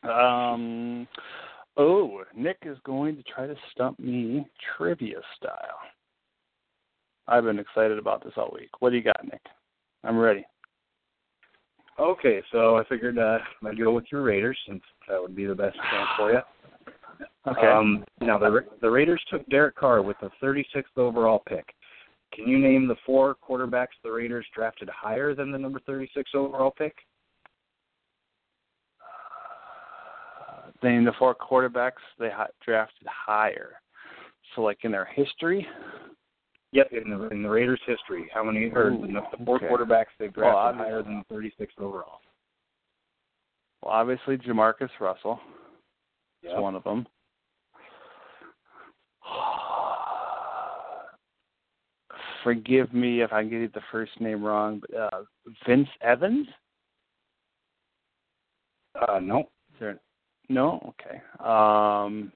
[0.04, 1.08] Um,
[1.78, 4.46] oh, Nick is going to try to stump me
[4.78, 5.80] trivia style.
[7.28, 8.70] I've been excited about this all week.
[8.80, 9.42] What do you got, Nick?
[10.04, 10.46] I'm ready.
[12.00, 15.56] Okay, so I figured uh, I'd go with your Raiders since that would be the
[15.56, 16.40] best chance for you.
[17.48, 17.68] Okay.
[17.68, 21.74] Um, now the the Raiders took Derek Carr with the 36th overall pick.
[22.34, 26.72] Can you name the four quarterbacks the Raiders drafted higher than the number 36 overall
[26.72, 26.96] pick?
[30.84, 32.32] Name the four quarterbacks they
[32.66, 33.74] drafted higher.
[34.56, 35.68] So, like in their history.
[36.74, 39.68] Yep, in the in the Raiders' history, how many or Ooh, the four okay.
[39.68, 42.20] quarterbacks they've drafted Well, higher than the 36th overall?
[43.82, 45.40] Well, obviously Jamarcus Russell
[46.44, 47.08] is one of them.
[52.44, 55.24] Forgive me if I get the first name wrong, but uh,
[55.68, 56.48] Vince Evans.
[59.08, 59.50] Uh, no.
[60.52, 60.64] Is there?
[60.64, 60.94] No.
[61.00, 61.22] Okay.
[61.40, 62.32] Um,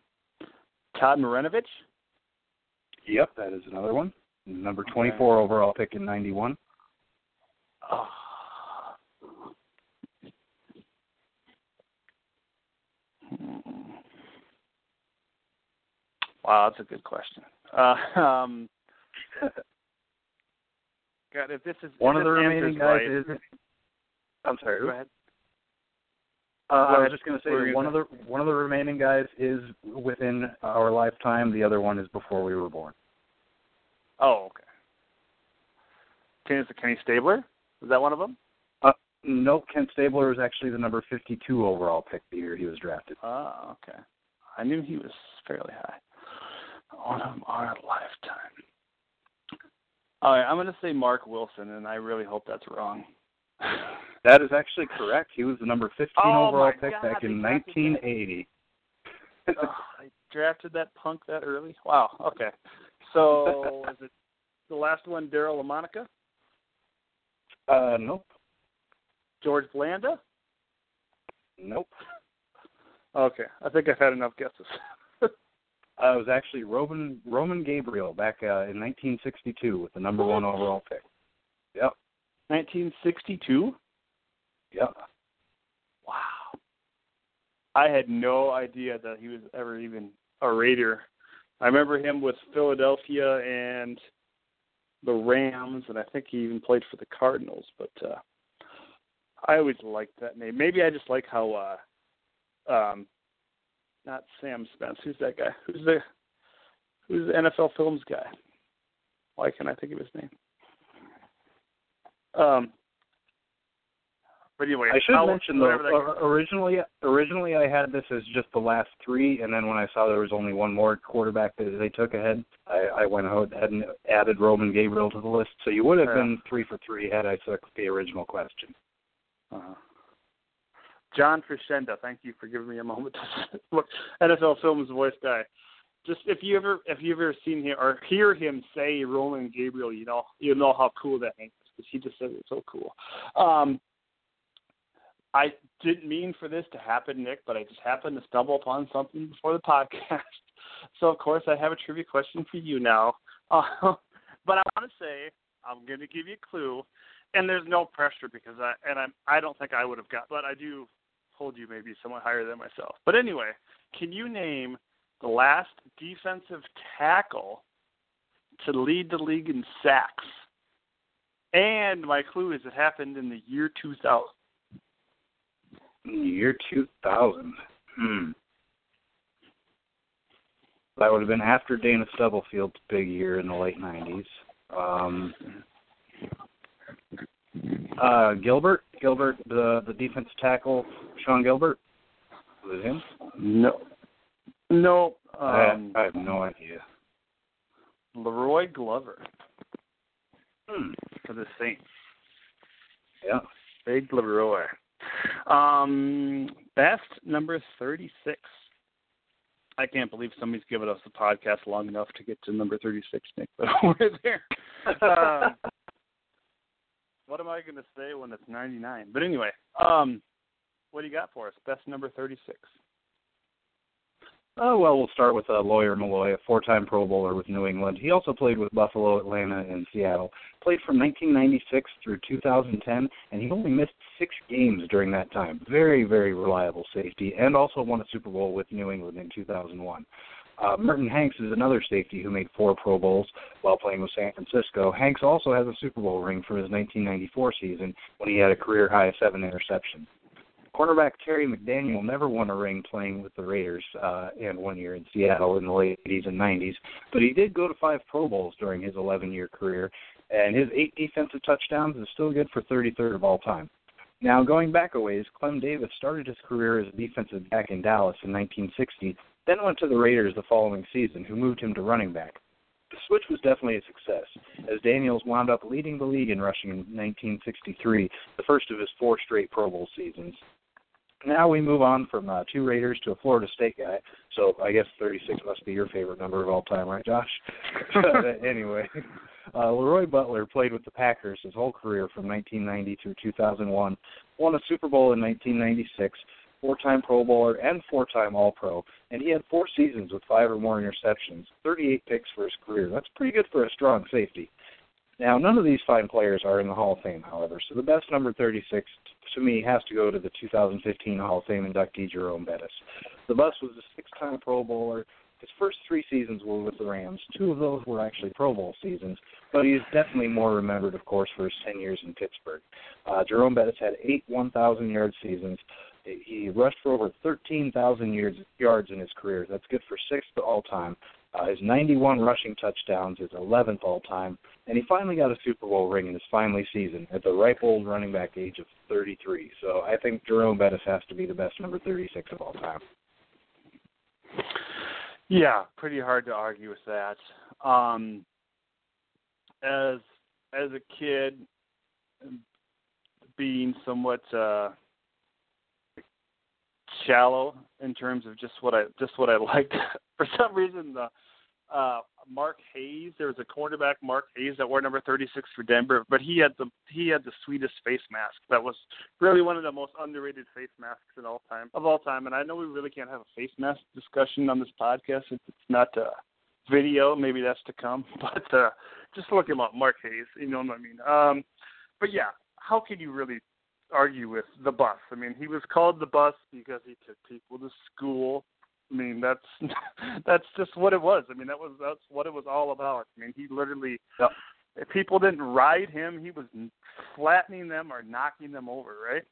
[0.99, 1.63] Todd Marinovich.
[3.07, 4.11] Yep, that is another one.
[4.45, 4.91] Number Okay.
[4.93, 6.55] 24 overall pick in 91.
[7.91, 8.07] Oh.
[16.43, 17.43] Wow, that's a good question.
[17.76, 18.70] Uh, um,
[19.41, 19.51] God,
[21.49, 23.26] if this is One if of the remaining answer's guys right, is.
[24.45, 24.80] I'm sorry.
[24.80, 25.07] Go ahead.
[26.70, 28.41] Uh, I was just going to say What were that you one of the one
[28.41, 31.51] of the remaining guys is within our lifetime.
[31.51, 32.93] The other one is before we were born.
[34.20, 34.63] Oh, okay.
[36.47, 37.43] Kenny, is it Kenny Stabler?
[37.84, 38.38] Is that one of them?
[38.82, 38.93] Uh,
[39.24, 43.18] no, Kent Stabler was actually the number 52 overall pick the year he was drafted.
[43.22, 43.99] Oh, okay.
[44.57, 45.11] I knew he was
[45.47, 45.95] fairly high.
[47.03, 48.55] On of our lifetime.
[50.22, 53.03] All right, I'm going to say Marc Wilson, and I really hope that's wrong.
[54.24, 55.32] That is actually correct.
[55.36, 58.03] He was the number 15 Oh, overall pick God, back in they drafted that.
[58.03, 58.47] 1980.
[59.47, 59.56] Ugh,
[59.99, 61.76] I drafted that punk that early.
[61.86, 62.10] Wow.
[62.20, 62.49] Okay.
[63.14, 64.12] So is it
[64.70, 65.28] the last one?
[65.28, 66.08] Daryle Lamonica,
[67.68, 68.26] Uh, nope,
[69.43, 70.20] George Blanda.
[71.62, 71.88] nope.
[73.16, 74.66] Okay, I think I've had enough guesses.
[76.03, 80.43] Uh, it was actually Roman Roman Gabriel back uh, in 1962 with the number one
[80.43, 81.01] overall pick.
[81.74, 81.93] Yep,
[82.48, 83.76] 1962.
[84.72, 84.93] yep.
[86.08, 86.14] Wow.
[87.76, 90.10] I had no idea that he was ever even
[90.41, 91.02] a Raider.
[91.60, 94.00] I remember him with Philadelphia and
[95.04, 97.66] the Rams, and I think he even played for the Cardinals.
[97.78, 98.16] But uh
[99.48, 100.58] I always liked that name.
[100.58, 101.78] Maybe I just like how
[102.70, 103.06] uh um
[104.06, 105.00] not Sam Spence.
[105.04, 105.50] Who's that guy?
[105.66, 105.98] Who's the
[107.08, 108.26] who's the NFL Films guy?
[109.36, 110.30] Why can't I think of his name?
[112.38, 112.72] Um
[114.58, 118.50] but anyway, I should I'll- mention though, that- originally originally I had this as just
[118.54, 121.78] the last three, and then when I saw there was only one more quarterback that
[121.78, 125.50] they took ahead, I, I went ahead and added Roman Gabriel to the list.
[125.66, 126.16] So you would have Yeah.
[126.16, 128.74] been three for three had I took the original question.
[129.52, 129.74] Uh-huh.
[131.18, 133.16] John Facenda, thank you for giving me a moment.
[133.74, 133.88] Look,
[134.22, 135.44] NFL Films voice guy.
[136.06, 139.92] Just if you ever if you've ever seen him or hear him say Roman Gabriel,
[139.92, 141.52] you know you know how cool that is
[141.91, 142.93] he just says it's so cool.
[143.36, 143.80] Um,
[145.34, 145.53] I
[145.84, 149.28] didn't mean for this to happen, Nick, but I just happened to stumble upon something
[149.28, 150.21] before the podcast.
[150.99, 153.15] So of course I have a trivia question for you now.
[153.49, 153.63] Uh,
[154.45, 155.32] but I want to say
[155.65, 156.84] I'm going to give you a clue
[157.36, 160.23] and there's no pressure because I and I I don't think I would have got,
[160.30, 160.88] but I do
[161.32, 162.95] hold you maybe somewhat higher than myself.
[163.05, 163.51] But anyway,
[163.97, 164.78] can you name
[165.21, 165.69] the last
[165.99, 166.61] defensive
[166.97, 167.63] tackle
[168.65, 170.26] to lead the league in sacks?
[171.56, 174.26] And my clue is it happened in the year 2000.
[176.03, 177.53] Year 2000.
[177.97, 178.32] Hmm.
[180.97, 184.26] That would have been after Dana Stubblefield's big year in the late 90s.
[184.76, 185.34] Um,
[188.01, 190.86] uh, Gilbert, Gilbert, the the defense tackle,
[191.26, 191.80] Sean Gilbert.
[192.66, 193.01] Was it him?
[193.38, 193.82] No,
[194.70, 195.16] no.
[195.39, 196.80] I, Um, I have no idea.
[198.16, 199.20] La'Roi Glover
[200.68, 200.91] Hmm.
[201.26, 201.84] for the Saints.
[203.26, 203.39] Yeah.
[203.86, 204.66] Big La'Roi.
[205.47, 208.39] Um, best number 36.
[209.78, 213.28] I can't believe somebody's given us a podcast long enough to get to number 36,
[213.38, 214.41] Nick, but we're there.
[215.01, 215.49] Uh,
[217.28, 219.07] what am I going to say when it's 99?
[219.11, 219.49] But anyway,
[219.84, 220.22] um,
[220.91, 221.53] what do you got for us?
[221.66, 222.57] Best number 36.
[224.58, 227.97] Oh well, we'll start with uh, Lawyer Milloy, a four-time Pro Bowler with New England.
[228.01, 230.32] He also played with Buffalo, Atlanta, and Seattle.
[230.64, 235.60] Played from 1996 through 2010, and he only missed six games during that time.
[235.70, 240.06] Very, very reliable safety, and also won a Super Bowl with New England in 2001.
[240.58, 243.28] Uh, Merton Hanks is another safety who made four Pro Bowls
[243.62, 244.89] while playing with San Francisco.
[244.89, 248.56] Hanks also has a Super Bowl ring for his 1994 season when he had a
[248.56, 250.08] career high seven interceptions.
[250.76, 254.95] Cornerback Terry McDaniel never won a ring playing with the Raiders uh, and one year
[254.95, 256.73] in Seattle in the late 80s and 90s,
[257.13, 259.89] but he did go to five Pro Bowls during his 11-year career,
[260.32, 263.69] and his eight defensive touchdowns is still good for 33rd of all time.
[264.21, 267.81] Now, going back a ways, Clem Davis started his career as a defensive back in
[267.81, 269.15] Dallas in 1960,
[269.47, 272.34] then went to the Raiders the following season, who moved him to running back.
[272.91, 274.26] The switch was definitely a success,
[274.72, 278.89] as Daniels wound up leading the league in rushing in 1963, the first of his
[278.99, 280.34] four straight Pro Bowl seasons.
[281.26, 283.99] Now we move on from uh, two Raiders to a Florida State guy.
[284.35, 287.30] So I guess 36 must be your favorite number of all time, right, Josh?
[288.47, 288.88] anyway,
[289.53, 293.97] uh, Leroy Butler played with the Packers his whole career from 1990 through 2001.
[294.38, 296.18] Won a Super Bowl in 1996.
[296.61, 300.81] Four-time Pro Bowler and four-time All-Pro, and he had four seasons with five or more
[300.81, 302.89] interceptions, 38 picks for his career.
[302.89, 304.49] That's pretty good for a strong safety.
[305.20, 307.82] Now, none of these fine players are in the Hall of Fame, however, so the
[307.82, 308.86] best number 36
[309.34, 312.72] to me has to go to the 2015 Hall of Fame inductee Jerome Bettis.
[313.28, 315.06] The bus was a six-time Pro Bowler.
[315.40, 317.20] His first three seasons were with the Rams.
[317.38, 319.18] Two of those were actually Pro Bowl seasons,
[319.54, 322.62] but he's definitely more remembered, of course, for his 10 years in Pittsburgh.
[323.06, 325.60] Uh, Jerome Bettis had eight 1,000-yard seasons.
[326.04, 328.14] He rushed for over 13,000
[328.58, 329.46] yards, in his career.
[329.50, 330.96] That's good for sixth all-time.
[331.38, 334.38] Uh, his 91 rushing touchdowns is 11th all time,
[334.68, 337.60] and he finally got a Super Bowl ring in his finally season at the ripe
[337.62, 339.52] old running back age of 33.
[339.62, 342.80] So I think Jerome Bettis has to be the best number 36 of all time.
[345.28, 347.18] Yeah, pretty hard to argue with that.
[347.68, 348.24] Um,
[349.64, 349.99] as
[350.53, 351.40] as a kid,
[353.36, 354.70] being somewhat uh,
[357.05, 359.73] shallow in terms of just what I just what I liked.
[360.17, 361.07] For some reason, the
[361.73, 361.99] uh,
[362.30, 366.22] Mark Haynes, there was a cornerback Mark Haynes that wore number 36 for Denver, but
[366.22, 368.35] he had the he had the sweetest face mask.
[368.49, 368.76] That was
[369.19, 372.26] really one of the most underrated face masks in all time of all time.
[372.26, 375.23] And I know we really can't have a face mask discussion on this podcast.
[375.31, 376.09] It's, it's not a
[376.72, 377.15] video.
[377.15, 378.05] Maybe that's to come.
[378.22, 378.69] But uh,
[379.15, 380.27] just look him up, Mark Haynes.
[380.39, 380.97] You know what I mean?
[381.07, 381.43] Um,
[381.99, 383.39] but yeah, how can you really
[383.94, 384.98] argue with the bus?
[385.12, 388.45] I mean, he was called the bus because he took people to school.
[388.91, 389.40] I mean, that's
[390.26, 391.24] that's just what it was.
[391.30, 393.07] I mean, that was that's what it was all about.
[393.18, 394.30] I mean, he literally, Yep.
[394.78, 396.45] if people didn't ride him, he was
[397.16, 399.24] flattening them or knocking them over, right?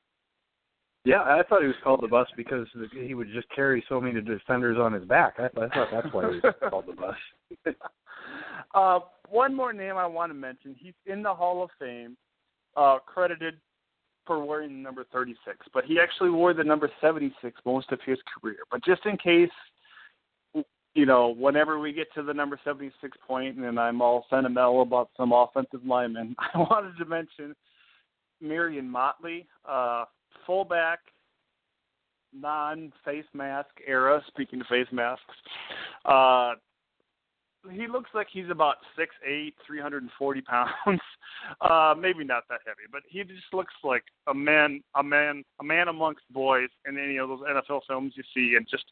[1.06, 4.22] Yeah, I thought he was called the bus because he would just carry so many
[4.22, 5.34] defenders on his back.
[5.38, 7.76] I, I thought that's why he was called the bus.
[8.74, 9.00] uh,
[9.30, 10.76] one more name I want to mention.
[10.80, 12.16] He's in the Hall of Fame,
[12.78, 13.56] uh, credited
[14.26, 18.18] for wearing the number 36, but he actually wore the number 76 most of his
[18.42, 18.58] career.
[18.72, 19.50] But just in case,
[20.96, 25.10] you know, whenever we get to the number 76 point and I'm all sentimental about
[25.18, 27.56] some offensive linemen, I wanted to mention
[28.42, 30.06] Marion Motley, uh,
[30.46, 31.00] fullback,
[32.34, 34.22] non-face mask era.
[34.28, 35.24] Speaking of face masks,
[36.06, 36.54] uh,
[37.72, 40.72] he looks like he's about six eight, three hundred and forty pounds.
[41.60, 45.64] Uh, maybe not that heavy, but he just looks like a man, a man, a
[45.64, 48.86] man amongst boys in any of those NFL films you see, and just,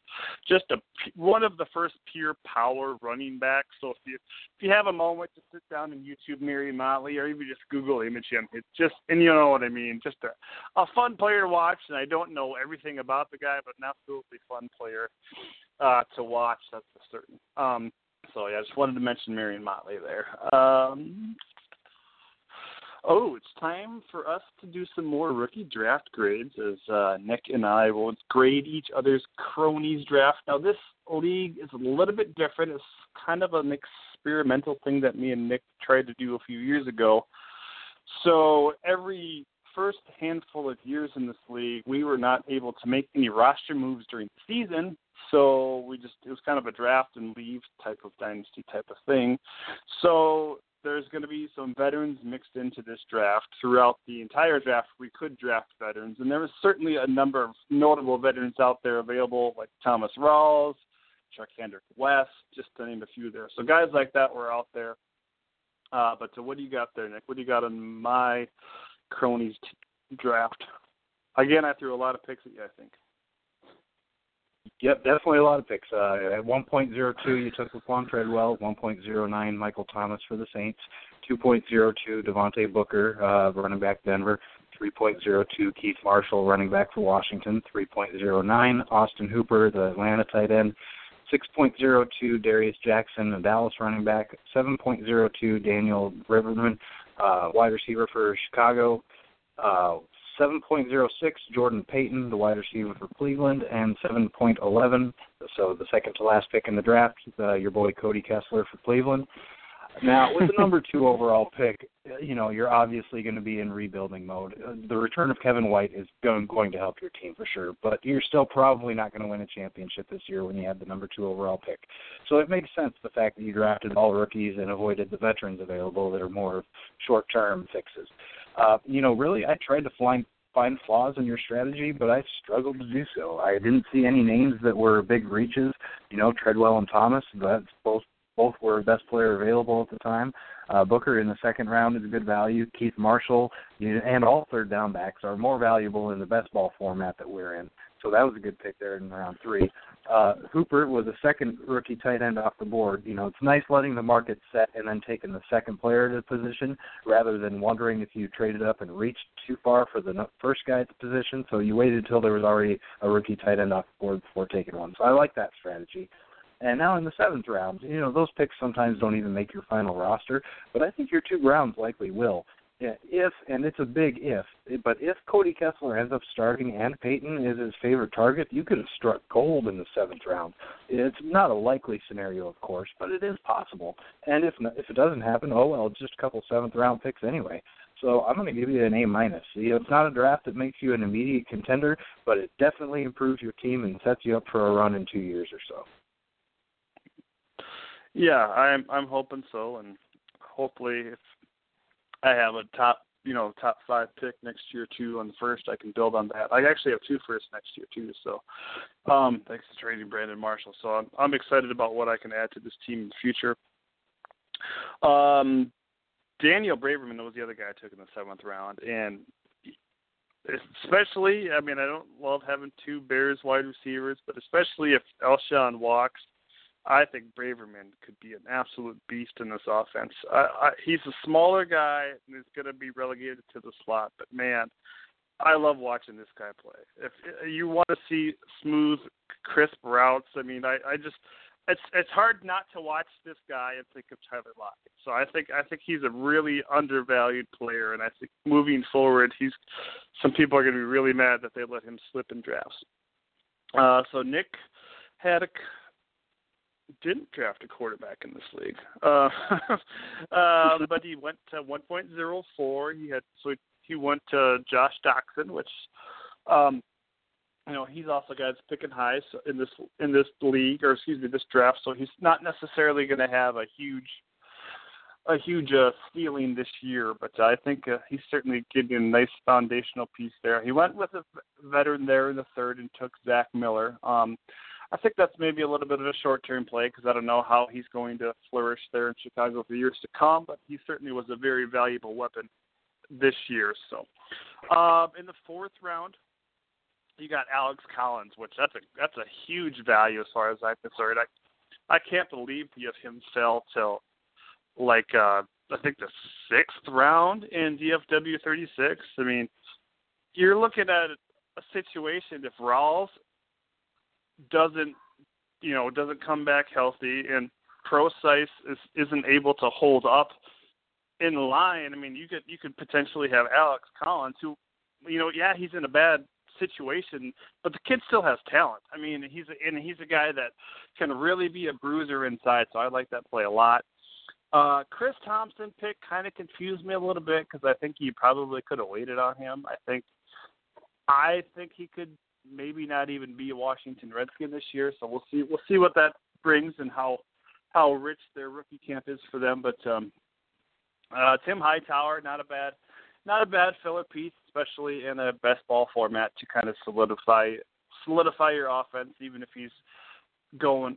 [0.46, 0.76] just a
[1.16, 3.68] one of the first pure power running backs.
[3.80, 7.16] So if you if you have a moment to sit down and YouTube Mary Motley,
[7.16, 10.18] or even just Google image him, it's just, and you know what I mean, just
[10.24, 11.78] a a fun player to watch.
[11.88, 15.08] And I don't know everything about the guy, but an absolutely fun player
[15.80, 16.60] uh, to watch.
[16.72, 17.38] That's for certain.
[17.56, 17.92] Um,
[18.34, 20.54] so yeah, I just wanted to mention Marion Motley there.
[20.54, 21.36] Um,
[23.04, 27.44] oh, it's time for us to do some more rookie draft grades as uh, Nick
[27.52, 30.38] and I will grade each other's cronies draft.
[30.46, 30.76] Now this
[31.10, 32.72] league is a little bit different.
[32.72, 32.82] It's
[33.26, 36.86] kind of an experimental thing that me and Nick tried to do a few years
[36.86, 37.26] ago.
[38.24, 43.08] So every first handful of years in this league, we were not able to make
[43.14, 44.96] any roster moves during the season.
[45.30, 48.86] So we just it was kind of a draft and leave type of dynasty type
[48.90, 49.38] of thing.
[50.00, 54.88] So there's going to be some veterans mixed into this draft throughout the entire draft.
[54.98, 58.98] We could draft veterans, and there was certainly a number of notable veterans out there
[58.98, 60.74] available, like Thomas Rawls,
[61.36, 63.48] Chuck Hendrick West, just to name a few there.
[63.56, 64.96] So guys like that were out there.
[65.92, 67.22] Uh, but so what do you got there, Nick?
[67.26, 68.48] What do you got on my
[69.10, 70.62] cronies t- draft?
[71.36, 72.62] Again, I threw a lot of picks at you.
[72.62, 72.92] I think.
[74.82, 75.86] Yep, definitely a lot of picks.
[75.92, 76.92] Uh, at 1.02,
[77.26, 78.56] you took Laquan Treadwell.
[78.56, 80.78] 1.09, Michael Thomas for the Saints.
[81.30, 84.40] 2.02, Devontae Booker, uh, running back Denver.
[84.80, 85.46] 3.02,
[85.80, 87.62] Keith Marshall, running back for Washington.
[87.72, 90.74] 3.09, Austin Hooper, the Atlanta tight end.
[91.32, 94.36] 6.02, Darius Jackson, the Dallas running back.
[94.54, 96.76] 7.02, Daniel Braverman,
[97.22, 99.04] uh, wide receiver for Chicago.
[99.62, 99.98] Uh,
[100.42, 101.08] 7.06,
[101.54, 105.12] Jordan Payton, the wide receiver for Cleveland, and 7.11,
[105.56, 108.76] so the second to last pick in the draft, uh, your boy Cody Kessler for
[108.84, 109.26] Cleveland.
[110.02, 111.88] Now, with the number two overall pick,
[112.20, 114.54] you know you're obviously going to be in rebuilding mode.
[114.66, 117.74] Uh, the return of Kevin White is going, going to help your team for sure,
[117.82, 120.78] but you're still probably not going to win a championship this year when you have
[120.78, 121.78] the number two overall pick.
[122.28, 125.60] So it makes sense the fact that you drafted all rookies and avoided the veterans
[125.60, 126.64] available that are more
[127.06, 128.08] short-term fixes.
[128.56, 130.24] Uh, you know, really, I tried to find
[130.54, 133.38] find flaws in your strategy, but I struggled to do so.
[133.38, 135.72] I didn't see any names that were big reaches.
[136.10, 137.24] You know, Treadwell and Thomas.
[137.34, 138.02] That's both
[138.36, 140.32] both were best player available at the time.
[140.68, 142.66] Uh, Booker in the second round is a good value.
[142.78, 143.50] Keith Marshall
[143.80, 147.56] and all third down backs are more valuable in the best ball format that we're
[147.56, 147.70] in.
[148.00, 149.70] So that was a good pick there in round three.
[150.10, 153.02] Uh, Hooper was a second rookie tight end off the board.
[153.06, 156.16] You know, it's nice letting the market set and then taking the second player to
[156.16, 156.76] the position
[157.06, 160.80] rather than wondering if you traded up and reached too far for the first guy
[160.80, 161.44] at the position.
[161.50, 164.46] So you waited until there was already a rookie tight end off the board before
[164.46, 164.94] taking one.
[164.98, 166.10] So I like that strategy.
[166.62, 169.64] And now in the seventh round, you know, those picks sometimes don't even make your
[169.68, 172.46] final roster, but I think your two rounds likely will.
[172.84, 174.44] If and it's a big if,
[174.82, 178.78] but if Cody Kessler ends up starting and Payton is his favorite target, you could
[178.78, 180.54] have struck gold in the seventh round.
[180.88, 183.94] It's not a likely scenario, of course, but it is possible.
[184.26, 187.62] And if if it doesn't happen, oh well, just a couple seventh round picks anyway.
[188.00, 189.44] So I'm going to give you an A minus.
[189.54, 193.04] You know, it's not a draft that makes you an immediate contender, but it definitely
[193.04, 195.84] improves your team and sets you up for a run in two years or so.
[198.14, 199.96] Yeah, I'm I'm hoping so, and
[200.40, 201.18] hopefully if
[202.22, 205.68] I have a top you know top five pick next year too on the first.
[205.68, 206.52] I can build on that.
[206.52, 208.12] I actually have two firsts next year too.
[208.24, 208.42] So
[209.12, 210.72] um, thanks to trading Brandon Marshall.
[210.82, 213.56] So I'm I'm excited about what I can add to this team in the future.
[215.02, 215.72] Um,
[216.40, 219.20] Daniel Braverman was the other guy I took in the seventh round, and
[220.84, 225.78] especially, I mean, I don't love having two Bears wide receivers, but especially if Alshon
[225.78, 226.20] walks,
[226.86, 230.12] I think Braverman could be an absolute beast in this offense.
[230.32, 234.12] I, I, he's a smaller guy and is going to be relegated to the slot,
[234.18, 234.66] but man,
[235.40, 236.80] I love watching this guy play.
[237.04, 237.12] If
[237.48, 238.32] you want to see
[238.62, 238.98] smooth,
[239.44, 241.16] crisp routes, I mean, I, I just
[241.68, 244.92] it's it's hard not to watch this guy and think of Tyler Lockett.
[245.04, 249.32] So I think I think he's a really undervalued player, and I think moving forward,
[249.38, 249.52] he's
[250.20, 252.76] some people are going to be really mad that they let him slip in drafts.
[253.78, 254.46] Uh, so Nick
[255.18, 255.54] Haddock
[257.02, 259.28] didn't draft a quarterback in this league, uh,
[260.32, 262.96] um, but he went to 1.04.
[262.96, 265.68] He had so he went to Josh Doctson, which
[266.50, 266.82] um,
[267.66, 269.68] you know he's also got picking highs in this
[270.00, 271.78] in this league or excuse me this draft.
[271.84, 274.08] So he's not necessarily going to have a huge
[275.26, 279.28] a huge uh, ceiling this year but i think uh, he's certainly giving a nice
[279.46, 280.60] foundational piece there.
[280.64, 281.22] He went with a
[281.62, 283.96] veteran there in the third and took zach miller.
[284.02, 284.36] Um
[284.92, 287.26] i think that's maybe a little bit of a short term play because i don't
[287.26, 290.78] know how he's going to flourish there in chicago for years to come but he
[290.86, 292.48] certainly was a very valuable weapon
[293.10, 294.06] this year so
[294.74, 296.16] uh, in the fourth round
[297.18, 300.76] you got Alex Collins, which that's a that's a huge value as far as I'm
[300.82, 301.18] concerned.
[301.18, 304.02] I I can't believe the of him fell till
[304.78, 306.08] like uh I think the
[306.50, 309.00] sixth round in DFW 36.
[309.18, 309.48] I mean,
[310.34, 313.08] you're looking at a situation if Rawls
[314.50, 314.94] doesn't
[315.60, 317.50] you know doesn't come back healthy and
[317.84, 320.28] Prosise is isn't able to hold up
[321.20, 321.92] in line.
[321.92, 324.56] I mean, you could you could potentially have Alex Collins who
[325.06, 326.24] you know, yeah, he's in a bad
[326.58, 327.32] situation,
[327.62, 328.82] but the kid still has talent.
[328.92, 330.52] I mean, he's a, and he's a guy that
[330.98, 332.66] can really be a bruiser inside.
[332.72, 333.84] So I like that play a lot.
[334.52, 338.10] Uh, Chris Thompson pick kind of confused me a little bit because I think he
[338.10, 339.64] probably could have waited on him.
[339.66, 340.04] I think
[341.08, 342.10] I think he could
[342.50, 344.92] maybe not even be a Washington Redskin this year.
[344.98, 347.18] So we'll see we'll see what that brings and how
[347.70, 349.62] how rich their rookie camp is for them.
[349.62, 350.12] But um,
[351.16, 352.72] uh, Tim Hightower, not a bad
[353.24, 357.54] not a bad filler piece, especially in a best ball format to kind of solidify
[358.04, 359.70] solidify your offense, even if he's
[360.58, 360.96] going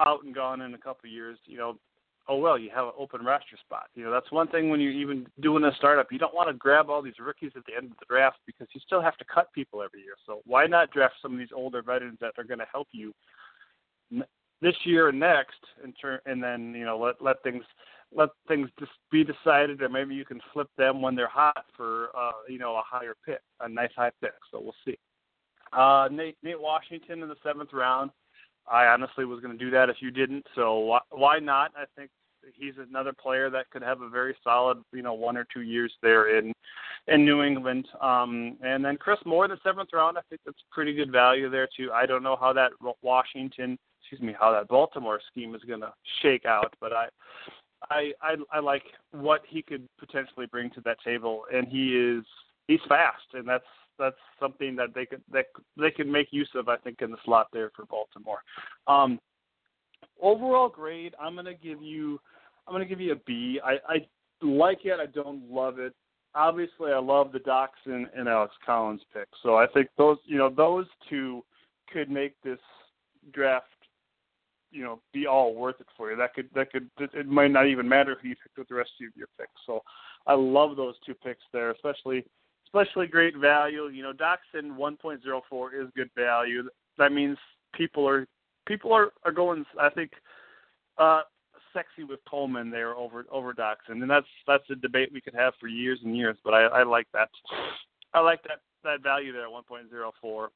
[0.00, 1.38] out and gone in a couple of years.
[1.46, 1.78] You know,
[2.28, 3.88] oh well, you have an open roster spot.
[3.94, 6.12] You know, that's one thing when you're even doing a startup.
[6.12, 8.68] You don't want to grab all these rookies at the end of the draft because
[8.72, 10.14] you still have to cut people every year.
[10.26, 13.12] So why not draft some of these older veterans that are going to help you
[14.62, 17.64] this year and next, and turn and then you know let let things
[18.14, 22.08] let things just be decided, or maybe you can flip them when they're hot for
[22.16, 24.34] uh, you know a higher pick, a nice high pick.
[24.50, 24.98] So we'll see.
[25.72, 28.10] Uh, Nate Nate Washington in the seventh round.
[28.70, 30.46] I honestly was going to do that if you didn't.
[30.54, 31.72] So why, why not?
[31.76, 32.10] I think
[32.54, 35.92] he's another player that could have a very solid, you know, one or two years
[36.02, 36.52] there in
[37.08, 37.86] in New England.
[38.00, 41.68] Um, and then Chris Moore, the seventh round, I think that's pretty good value there
[41.76, 41.90] too.
[41.92, 42.72] I don't know how that
[43.02, 45.92] Washington, excuse me, how that Baltimore scheme is going to
[46.22, 47.08] shake out, but I
[47.90, 52.24] I, I I like what he could potentially bring to that table, and he is
[52.68, 53.64] he's fast, and that's
[54.00, 55.46] that's something that they could that
[55.76, 58.42] they could make use of, I think, in the slot there for Baltimore.
[58.88, 59.20] Um,
[60.20, 62.18] overall grade, I'm gonna give you
[62.66, 63.60] I'm gonna give you a B.
[63.64, 63.96] I, I
[64.42, 64.98] like it.
[65.00, 65.94] I don't love it.
[66.34, 69.28] Obviously, I love the Doctson and Alex Collins pick.
[69.42, 71.44] So I think those you know those two
[71.92, 72.58] could make this
[73.32, 73.66] draft
[74.72, 76.16] you know be all worth it for you.
[76.16, 78.90] That could that could it might not even matter who you picked with the rest
[79.00, 79.52] of your picks.
[79.66, 79.82] So
[80.26, 82.24] I love those two picks there, especially
[82.66, 83.88] especially great value.
[83.88, 86.68] You know, Doctson 1.04 is good value.
[86.98, 87.38] That means
[87.74, 88.26] people are
[88.66, 89.64] people are are going.
[89.80, 90.12] I think
[90.98, 91.22] uh,
[91.72, 95.54] sexy with Coleman there over over Doctson, and that's that's a debate we could have
[95.60, 96.36] for years and years.
[96.44, 97.28] But I, I like that.
[98.14, 100.48] I like that that value there at 1.04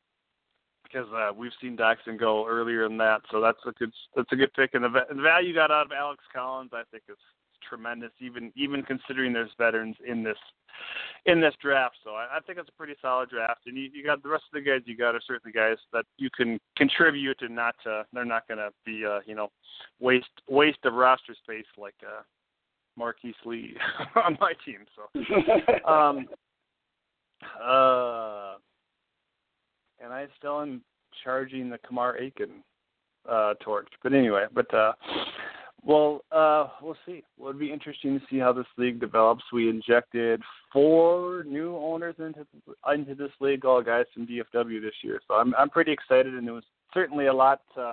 [0.82, 4.36] because uh, we've seen Doctson go earlier than that, so that's a good that's a
[4.36, 4.74] good pick.
[4.74, 7.16] And the, the value got out of Alex Collins, I think, is
[7.68, 10.36] tremendous, even even considering there's veterans in this
[11.26, 11.96] in this draft.
[12.04, 13.60] So I, I think it's a pretty solid draft.
[13.66, 16.04] And you, you got the rest of the guys you got are certainly guys that
[16.18, 19.50] you can contribute and not uh, they're not going to be uh, you know
[20.00, 22.22] waste waste of roster space like uh,
[22.96, 23.76] Marquise Lee
[24.16, 24.84] on my team.
[24.94, 26.26] So um,
[27.62, 28.54] uh,
[30.02, 30.82] and I still am
[31.22, 32.62] charging the Kamar Aiken
[33.28, 33.88] uh, torch.
[34.02, 34.92] But anyway, but uh,
[35.86, 37.22] Well, uh, we'll see.
[37.36, 39.44] Well, it'll be interesting to see how this league develops.
[39.52, 40.40] We injected
[40.72, 42.46] four new owners into
[42.90, 45.20] into this league, all guys from DFW this year.
[45.28, 47.92] So I'm I'm pretty excited, and there was certainly a lot uh,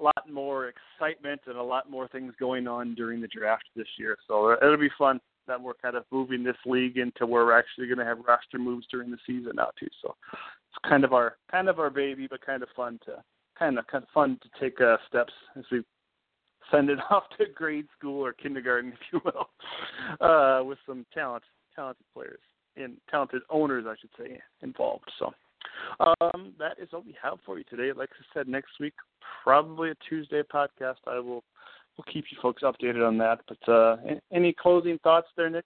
[0.00, 3.88] a lot more excitement and a lot more things going on during the draft this
[3.96, 4.16] year.
[4.26, 7.86] So it'll be fun that we're kind of moving this league into where we're actually
[7.86, 9.88] going to have roster moves during the season now too.
[10.02, 13.22] So it's kind of our kind of our baby, but kind of fun to
[13.56, 15.82] kind of kind of fun to take uh, steps as we
[16.70, 19.48] send it off to grade school or kindergarten, if you will,
[20.20, 22.40] uh, with some talent, talented players
[22.76, 25.10] and talented owners, I should say, involved.
[25.18, 25.32] So
[26.00, 27.92] um, that is all we have for you today.
[27.96, 28.94] Like I said, next week
[29.42, 30.96] probably a Tuesday podcast.
[31.06, 31.42] I will
[31.96, 33.40] we'll keep you folks updated on that.
[33.48, 33.96] But uh,
[34.32, 35.64] any closing thoughts there, Nick?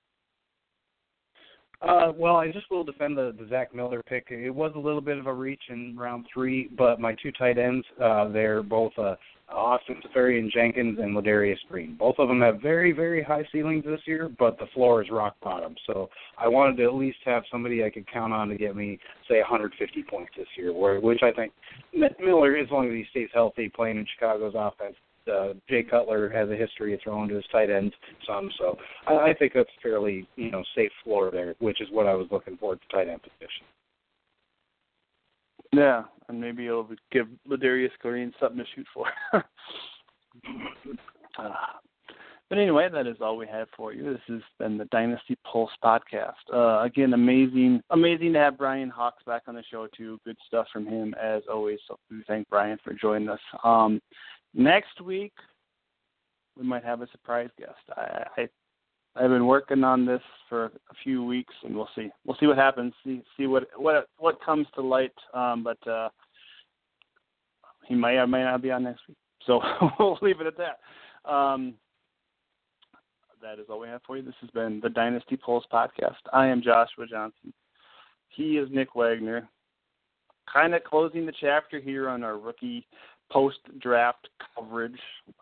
[1.83, 4.27] Uh, well, I just will defend the, the Zach Miller pick.
[4.31, 7.59] It was a little bit of a reach in round three, but my two tight
[7.59, 9.17] ends, uh, they're both uh,
[9.55, 11.97] Austin Seferian Jenkins and Ladarius Green.
[11.97, 15.37] Both of them have very, very high ceilings this year, but the floor is rock
[15.43, 15.75] bottom.
[15.87, 16.09] So
[16.39, 18.99] I wanted to at least have somebody I could count on to get me,
[19.29, 21.53] say, 150 points this year, which I think
[21.95, 24.97] Mitt Miller, as long as he stays healthy, playing in Chicago's offense,
[25.31, 27.95] uh, Jay Cutler has a history of throwing to his tight ends
[28.27, 28.77] some, so
[29.07, 32.27] I, I think that's fairly you know safe floor there, which is what I was
[32.31, 33.65] looking for at the tight end position.
[35.73, 39.07] Yeah, and maybe it'll give Ladarius Green something to shoot for.
[41.39, 41.53] uh,
[42.53, 44.13] but anyway, that is all we have for you.
[44.13, 46.35] This has been the Dynasty Pulse podcast.
[46.53, 50.19] Uh, again, amazing, amazing to have Brian Hawks back on the show too.
[50.27, 51.79] Good stuff from him as always.
[51.89, 53.41] So we thank Brian for joining us.
[53.65, 54.03] Um,
[54.53, 55.33] next week
[56.59, 57.73] we might have a surprise guest.
[57.97, 58.49] I, I
[59.15, 62.11] I've been working on this for a few weeks, and we'll see.
[62.25, 62.95] We'll see what happens.
[63.05, 65.13] See see what what what comes to light.
[65.35, 66.09] Um, but uh,
[67.87, 69.19] he may or may not be on next week.
[69.47, 69.61] So
[69.99, 71.31] we'll leave it at that.
[71.31, 71.75] Um,
[73.43, 74.23] that is all we have for you.
[74.23, 76.17] This has been the Dynasty Pulse podcast.
[76.33, 77.53] I am Joshua Johnson.
[78.29, 79.49] He is Nick Wagner.
[80.53, 82.87] Kind of closing the chapter here on our rookie
[83.31, 84.99] post draft coverage,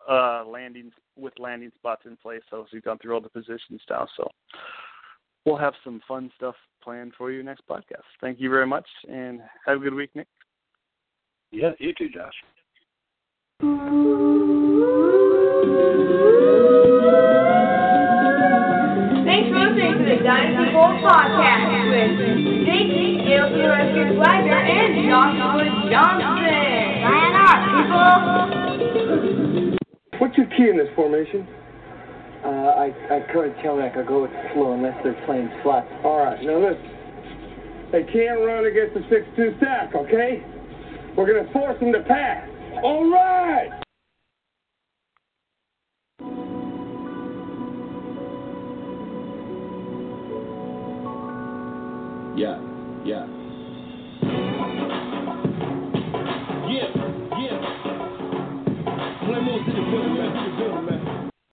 [0.09, 0.91] uh, landing
[1.21, 2.41] with landing spots in place.
[2.49, 4.07] So we've gone through all the positions now.
[4.17, 4.27] So
[5.45, 8.03] we'll have some fun stuff planned for you next podcast.
[8.19, 10.27] Thank you very much, and have a good week, Nick.
[11.51, 12.33] Yeah, you too, Josh.
[19.25, 22.11] Thanks for listening to the Dynasty Bowl podcast with
[22.65, 22.87] Nick,
[23.27, 26.41] ALC Rescue Wagner, and Joshua Johnson.
[27.03, 27.55] Sayonara,
[28.49, 28.60] people.
[30.21, 31.47] What's your key in this formation?
[32.45, 35.49] Uh, I I couldn't tell me I could go with the flow unless they're playing
[35.63, 35.87] slots.
[36.03, 36.91] All right, now listen.
[37.91, 40.45] They can't run against the 6-2 stack, okay?
[41.17, 42.47] We're going to force them to pass.
[42.83, 43.69] All right!
[52.37, 52.61] Yeah,
[53.03, 53.40] yeah.